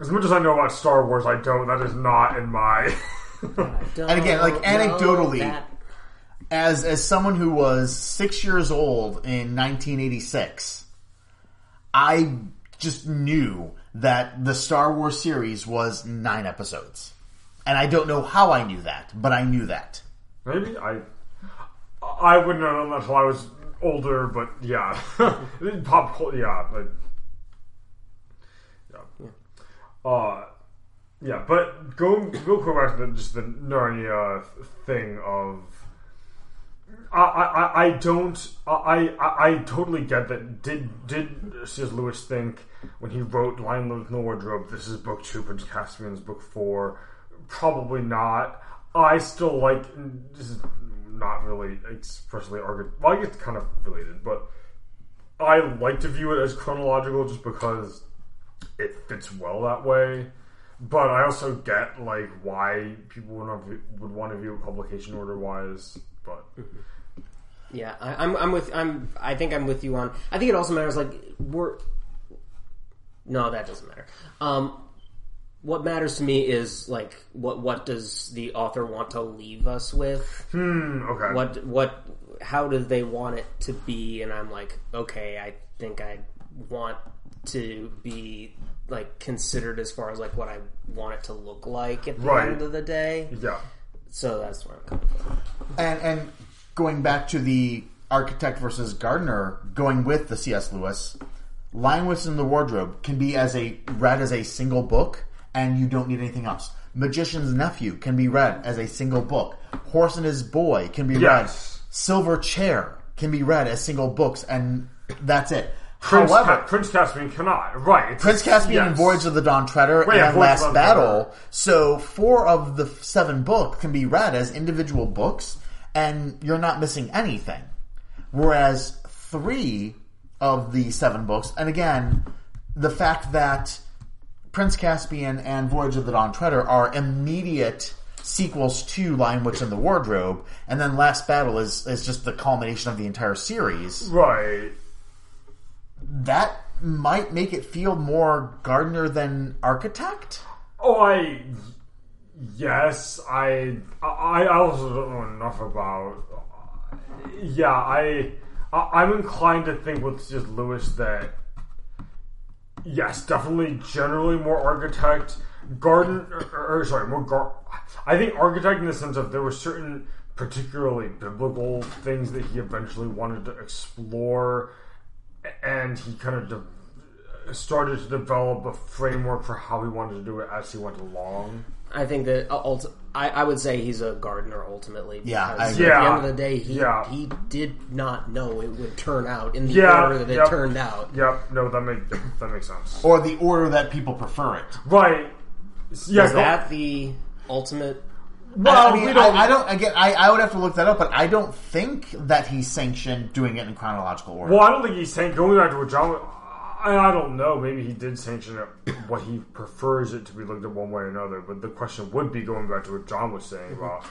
[0.00, 1.66] as much as I know about Star Wars, I don't.
[1.66, 2.94] That is not in my.
[3.42, 5.70] And again, like, anecdotally- that-
[6.50, 10.84] as as someone who was six years old in 1986,
[11.92, 12.36] I
[12.78, 17.14] just knew that the Star Wars series was nine episodes,
[17.64, 20.02] and I don't know how I knew that, but I knew that.
[20.44, 21.00] Maybe I.
[22.02, 23.46] I wouldn't have known that until I was
[23.80, 25.00] older, but yeah,
[25.84, 26.88] pop culture, yeah, but
[28.92, 30.44] yeah, uh,
[31.22, 31.44] yeah.
[31.46, 34.44] But go go quick back to the, just the Narnia
[34.86, 35.62] thing of.
[37.14, 40.62] I, I, I don't I, I I totally get that.
[40.62, 41.28] Did did
[41.64, 41.92] C.S.
[41.92, 42.60] Lewis think
[42.98, 46.42] when he wrote Lion Lives in the Wardrobe, this is book two, Prince Caspian's book
[46.42, 47.00] four?
[47.46, 48.60] Probably not.
[48.94, 49.84] I still like
[50.32, 50.58] this is
[51.08, 52.92] not really expressly argued.
[53.00, 54.50] Well, I guess kind of related, but
[55.38, 58.02] I like to view it as chronological just because
[58.78, 60.32] it fits well that way.
[60.80, 65.38] But I also get like why people would, would want to view it publication order
[65.38, 65.98] wise.
[66.24, 66.78] But mm-hmm.
[67.74, 68.36] Yeah, I, I'm.
[68.36, 68.74] I'm with.
[68.74, 69.10] I'm.
[69.20, 70.12] I think I'm with you on.
[70.32, 70.96] I think it also matters.
[70.96, 71.78] Like we're.
[73.26, 74.06] No, that doesn't matter.
[74.40, 74.80] Um,
[75.62, 79.94] what matters to me is like what what does the author want to leave us
[79.94, 80.46] with?
[80.52, 82.04] hmm, okay, What what
[82.42, 84.20] how do they want it to be?
[84.22, 86.18] And I'm like, okay, I think I
[86.68, 86.98] want
[87.46, 88.54] to be
[88.88, 92.26] like considered as far as like what I want it to look like at the
[92.26, 92.48] Right.
[92.52, 93.28] end of the day.
[93.40, 93.58] yeah,
[94.10, 95.38] So that's where I'm coming from.
[95.78, 96.32] And and
[96.74, 100.72] going back to the architect versus gardener, going with the C.S.
[100.72, 101.16] Lewis,
[101.72, 105.24] Lion Witch in the Wardrobe can be as a read as a single book,
[105.54, 106.70] and you don't need anything else.
[106.94, 109.56] Magician's Nephew can be read as a single book.
[109.86, 111.80] Horse and His Boy can be Yes.
[111.82, 111.94] read.
[111.94, 114.88] Silver Chair can be read as single books, and
[115.22, 115.74] that's it.
[116.00, 117.82] Prince, However, Ca- Prince Caspian cannot.
[117.84, 118.98] Right, Prince Caspian and yes.
[118.98, 121.32] Voyage of the Dawn Treader and Last Battle.
[121.50, 125.56] So four of the seven books can be read as individual books,
[125.94, 127.62] and you're not missing anything.
[128.30, 129.94] Whereas three
[130.40, 132.24] of the seven books, and again,
[132.76, 133.78] the fact that
[134.52, 139.70] Prince Caspian and Voyage of the Dawn Treader are immediate sequels to Lion Witch and
[139.70, 144.08] the Wardrobe, and then Last Battle is is just the culmination of the entire series
[144.10, 144.72] Right.
[146.02, 150.40] that might make it feel more gardener than architect.
[150.80, 151.42] Oh, I.
[152.56, 153.78] Yes, I.
[154.02, 156.16] I also don't know enough about.
[157.42, 158.32] Yeah, I.
[158.72, 161.34] I- I'm inclined to think with just Lewis that.
[162.84, 165.38] Yes, definitely, generally more architect.
[165.78, 167.54] Garden, or, or sorry, more gar.
[168.04, 170.06] I think architect in the sense of there were certain
[170.36, 174.72] particularly biblical things that he eventually wanted to explore,
[175.62, 176.48] and he kind of
[177.46, 180.76] de- started to develop a framework for how he wanted to do it as he
[180.78, 181.64] went along.
[181.94, 185.20] I think that uh, ult- I, I would say he's a gardener ultimately.
[185.24, 185.86] Yeah, because I at agree.
[185.86, 187.08] the end of the day, he Yeah.
[187.08, 190.46] he did not know it would turn out in the Yeah, order that yep.
[190.46, 191.10] it turned out.
[191.14, 191.52] Yep.
[191.52, 192.00] No, that make
[192.40, 193.04] that makes sense.
[193.04, 194.64] or the order that people prefer it.
[194.86, 195.26] Right.
[196.08, 196.24] Yeah.
[196.24, 197.12] Is go- that the
[197.48, 198.02] ultimate?
[198.56, 199.36] well, I, I mean, we don't.
[199.36, 199.68] I don't.
[199.70, 202.62] Again, I, I would have to look that up, but I don't think that he
[202.62, 204.52] sanctioned doing it in chronological order.
[204.54, 205.36] Well, I don't think he's sanctioned.
[205.36, 206.20] going back to what John.
[206.84, 207.58] I, I don't know.
[207.58, 208.94] Maybe he did sanction it.
[209.08, 211.40] What he prefers it to be looked at one way or another.
[211.40, 213.84] But the question would be going back to what John was saying mm-hmm.
[213.84, 214.04] about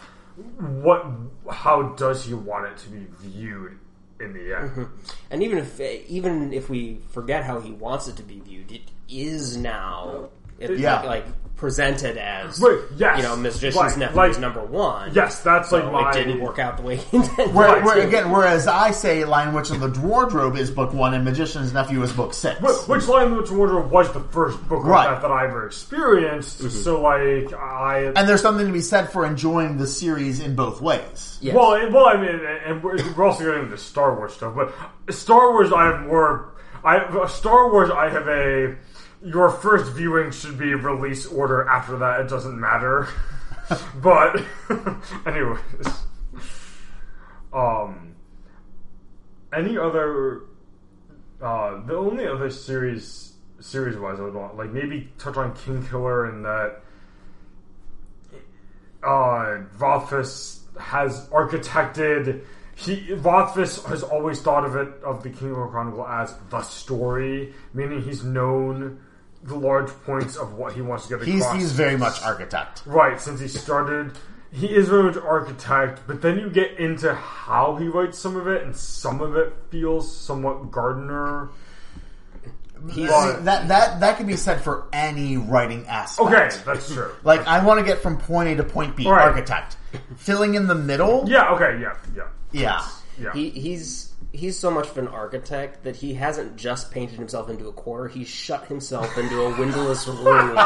[0.84, 1.06] what,
[1.52, 3.78] how does he want it to be viewed
[4.20, 4.70] in the end?
[4.70, 4.84] Mm-hmm.
[5.32, 8.82] And even if even if we forget how he wants it to be viewed, it
[9.10, 10.30] is now.
[10.60, 11.02] It, Yeah.
[11.02, 13.16] like, like presented as Right, yes.
[13.18, 15.14] you know, Magician's Right, nephew like- is number one.
[15.14, 16.10] Yes, that's so like my.
[16.12, 17.56] it didn't work out the way he intended.
[17.56, 21.24] Where, where, again, whereas I say Lion Witch and the Wardrobe is book one, and
[21.24, 22.60] Magician's Nephew is book six.
[22.60, 25.08] Wh- Which Lion Witch Wardrobe was the first book Right.
[25.08, 26.60] like that that I ever experienced.
[26.60, 26.68] Mm-hmm.
[26.82, 30.82] So like I And there's something to be said for enjoying the series in both
[30.82, 31.38] ways.
[31.40, 31.56] Yes.
[31.56, 34.74] Well, and- well, I mean, and we're, we're also getting into Star Wars stuff, but
[35.16, 36.50] Star Wars, I have more.
[36.84, 38.76] I Star Wars, I have a.
[39.24, 41.68] Your first viewing should be release order.
[41.68, 43.08] After that, it doesn't matter.
[43.96, 44.44] but,
[45.26, 45.62] anyways,
[47.54, 48.16] um,
[49.54, 50.42] any other?
[51.42, 56.30] Uh, the only other series, series wise, I would want like maybe touch on Kingkiller
[56.30, 56.82] and that
[59.04, 62.44] uh, Rothfuss has architected.
[62.76, 68.02] He Rothfuss has always thought of it of the Kingkiller Chronicle as the story, meaning
[68.02, 69.00] he's known
[69.44, 71.56] the large points of what he wants to get He's across.
[71.58, 72.82] he's very much architect.
[72.86, 74.12] right since he started.
[74.52, 78.48] He is very much architect, but then you get into how he writes some of
[78.48, 81.50] it, and some of it feels somewhat gardener.
[82.92, 86.28] He's, But- That that that can be said for any writing aspect.
[86.30, 87.12] Okay, that's true.
[87.24, 89.08] Like I want to get from point A to point B.
[89.10, 89.22] Right.
[89.28, 89.78] Architect.
[90.18, 91.24] Filling in the middle.
[91.28, 91.50] Yeah.
[91.54, 91.80] Okay.
[91.82, 91.96] Yeah.
[92.16, 92.24] Yeah.
[92.52, 92.86] Yeah.
[93.20, 93.34] Yeah.
[93.34, 97.68] he, he's he's so much of an architect that he hasn't just painted himself into
[97.70, 100.58] a corner; he's shut himself into a windowless room.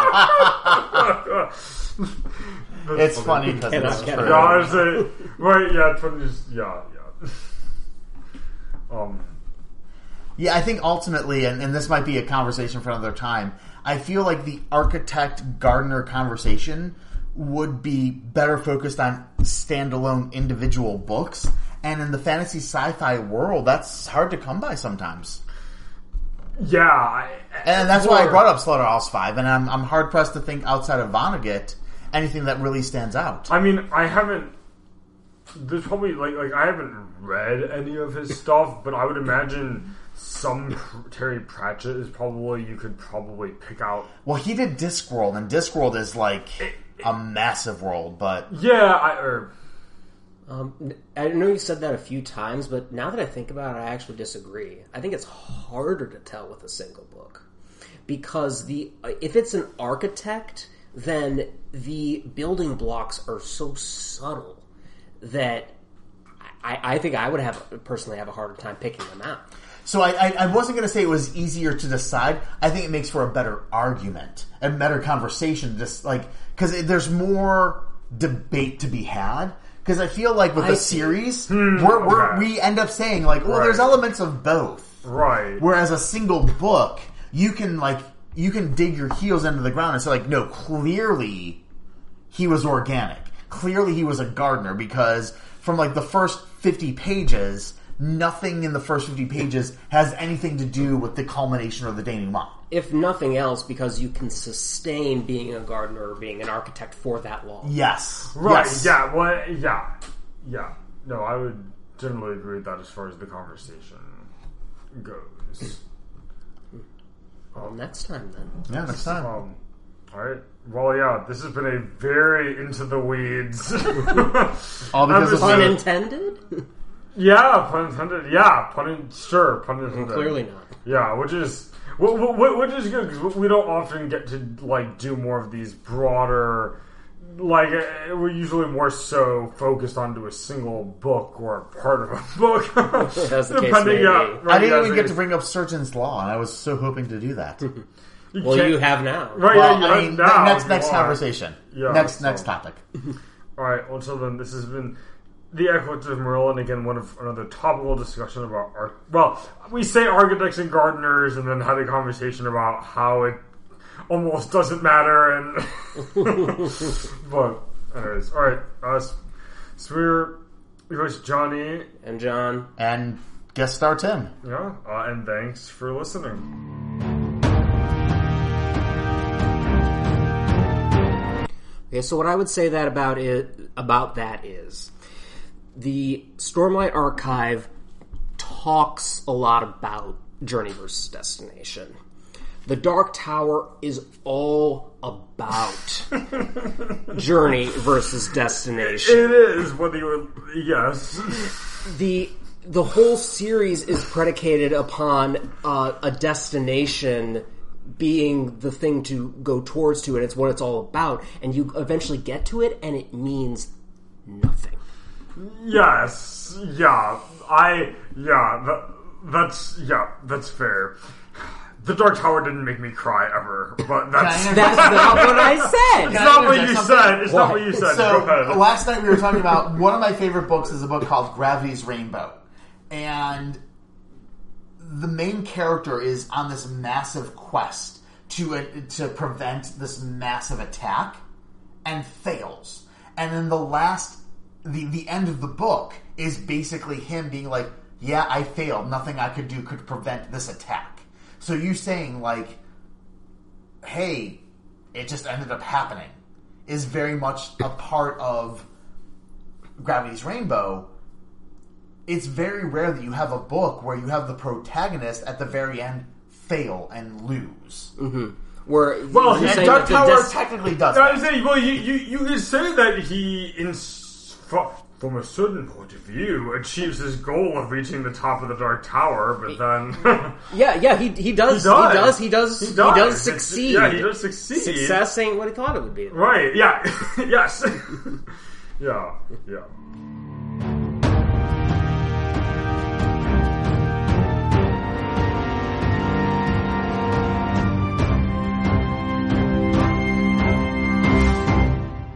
[2.89, 4.26] It's funny because Cannot it's get true.
[4.26, 4.30] it.
[4.30, 5.07] Yeah, I was say,
[5.38, 6.81] right, yeah, twenty, just, yeah,
[7.22, 7.30] yeah.
[8.89, 9.19] Um,
[10.38, 13.53] Yeah, I think ultimately, and, and this might be a conversation for another time,
[13.84, 16.95] I feel like the architect gardener conversation
[17.35, 21.48] would be better focused on standalone individual books.
[21.83, 25.41] And in the fantasy sci fi world, that's hard to come by sometimes.
[26.65, 27.29] yeah, I,
[27.65, 30.65] And that's why I brought up Slaughterhouse 5, and I'm, I'm hard pressed to think
[30.65, 31.75] outside of Vonnegut
[32.13, 33.51] anything that really stands out.
[33.51, 34.53] I mean, I haven't.
[35.55, 39.95] There's probably like like I haven't read any of his stuff, but I would imagine
[40.15, 40.77] some
[41.11, 44.09] Terry Pratchett is probably you could probably pick out.
[44.25, 46.49] Well, he did Discworld, and Discworld is like
[47.03, 49.51] a massive world, but Yeah, I or
[50.49, 53.75] Um, I know you said that a few times, but now that I think about
[53.75, 54.77] it, I actually disagree.
[54.93, 57.43] I think it's harder to tell with a single book
[58.05, 58.91] because the
[59.21, 64.63] if it's an architect, then the building blocks are so subtle
[65.21, 65.69] that
[66.63, 69.39] I, I think I would have personally have a harder time picking them out.
[69.83, 72.41] So I, I, I wasn't going to say it was easier to decide.
[72.61, 75.77] I think it makes for a better argument, a better conversation.
[75.77, 76.23] Just like
[76.55, 79.51] because there's more debate to be had.
[79.88, 80.97] Because I feel like with I a see.
[80.97, 82.39] series, hmm, we're, we're, okay.
[82.39, 84.84] we end up saying like, well, there's elements of both.
[85.05, 85.61] right.
[85.61, 86.99] Whereas a single book,
[87.31, 87.99] you can like
[88.35, 91.64] you can dig your heels into the ground and say like, no, clearly
[92.30, 93.19] he was organic.
[93.47, 95.31] Clearly he was a gardener because
[95.61, 100.65] from like the first 50 pages, nothing in the first 50 pages has anything to
[100.65, 102.49] do with the culmination of the denouement.
[102.69, 107.19] If nothing else, because you can sustain being a gardener or being an architect for
[107.21, 107.67] that long.
[107.69, 108.31] Yes.
[108.35, 108.65] Right.
[108.65, 108.85] Yes.
[108.85, 109.13] Yeah.
[109.13, 109.49] Well.
[109.49, 109.95] Yeah.
[110.49, 110.73] Yeah.
[111.05, 113.97] No, I would generally agree with that as far as the conversation
[115.01, 115.79] goes.
[117.55, 118.51] Well, next time then.
[118.69, 119.25] Yeah, next time.
[119.25, 119.55] Um.
[120.13, 120.41] All right.
[120.69, 121.23] Well, yeah.
[121.27, 123.71] This has been a very into the weeds.
[124.93, 126.67] All because of Pun intended?
[127.18, 127.68] yeah.
[127.72, 128.31] Pun intended.
[128.31, 128.69] Yeah.
[128.73, 128.89] Pun.
[128.89, 129.57] In, sure.
[129.65, 130.14] Pun intended.
[130.14, 130.64] Clearly not.
[130.85, 131.14] Yeah.
[131.14, 131.72] Which is.
[131.99, 135.39] wh- wh- wh- Which is good because we don't often get to like do more
[135.39, 136.81] of these broader,
[137.38, 142.11] like uh, we're usually more so focused onto a single book or a part of
[142.11, 142.77] a book.
[143.31, 144.06] As the case may be.
[144.07, 146.76] I didn't yeah, even get so to bring up Sturgeon's Law, and I was so
[146.77, 147.61] hoping to do that.
[148.34, 149.34] you Well, you have now.
[149.35, 151.53] Right, Well, yeah, I mean, now, next next you conversation.
[151.73, 152.76] Yeah, next so- next topic.
[153.57, 153.84] All right.
[153.89, 154.98] Until then, this has been
[155.53, 156.59] the Acolytes of Merlin.
[156.59, 158.99] Again, one of another topical discussion about art.
[159.11, 159.41] Well,
[159.71, 163.35] we say architects and gardeners, and then had a conversation about how it
[164.09, 165.31] almost doesn't matter.
[165.37, 165.55] And
[167.31, 167.59] but
[167.95, 168.59] anyways, all right.
[168.83, 168.99] Uh,
[169.77, 170.35] so we're
[170.89, 171.83] yours, Johnny.
[172.03, 173.19] And John, And
[173.53, 174.29] guest star Tim.
[174.45, 176.63] Yeah, uh, and thanks for listening.
[181.89, 184.91] Okay, so what I would say that about it about that is
[185.77, 187.69] the Stormlight Archive
[188.37, 191.95] talks a lot about Journey versus Destination.
[192.65, 196.05] The Dark Tower is all about
[197.17, 199.17] Journey versus Destination.
[199.17, 200.31] It is whether you
[200.65, 201.21] yes.
[201.97, 202.29] the
[202.65, 207.45] the whole series is predicated upon uh, a destination
[207.97, 211.71] being the thing to go towards to and it's what it's all about and you
[211.77, 213.69] eventually get to it and it means
[214.25, 214.77] nothing
[215.64, 217.19] Yes, yeah,
[217.49, 218.84] I, yeah, that,
[219.26, 220.97] that's, yeah, that's fair.
[221.84, 225.39] The Dark Tower didn't make me cry ever, but that's, Can I that's not what
[225.39, 226.97] i said it's not what you something?
[226.97, 227.22] said.
[227.22, 227.95] It's not what you said.
[227.95, 228.57] So Go ahead.
[228.57, 231.34] last night we were talking about one of my favorite books is a book called
[231.35, 232.34] Gravity's Rainbow,
[232.91, 233.57] and
[234.80, 237.99] the main character is on this massive quest
[238.30, 241.15] to uh, to prevent this massive attack,
[241.85, 242.84] and fails.
[243.15, 244.16] And then the last,
[244.72, 247.69] the the end of the book is basically him being like,
[247.99, 248.89] "Yeah, I failed.
[248.89, 251.02] Nothing I could do could prevent this attack."
[251.39, 252.57] So you saying like,
[253.85, 254.41] "Hey,
[254.94, 256.10] it just ended up happening,"
[256.68, 258.65] is very much a part of
[259.84, 260.89] Gravity's Rainbow.
[262.07, 265.45] It's very rare that you have a book where you have the protagonist at the
[265.45, 267.91] very end fail and lose.
[267.99, 268.30] Mm-hmm.
[268.65, 270.98] where Well, you're and saying Dark that Tower des- technically does.
[270.98, 271.14] I that.
[271.15, 274.06] was saying, well, you, you, you could say that he, in, s- fro-
[274.47, 278.55] from a certain point of view, achieves his goal of reaching the top of the
[278.55, 280.33] Dark Tower, but then.
[280.55, 282.59] yeah yeah he, he does He does, he does.
[282.59, 284.61] does he does he does, succeed Yeah, he does succeed.
[284.61, 286.81] success ain't what he thought it would be Right, yeah.
[287.19, 287.63] yes.
[288.79, 289.13] yeah,
[289.47, 289.59] yeah.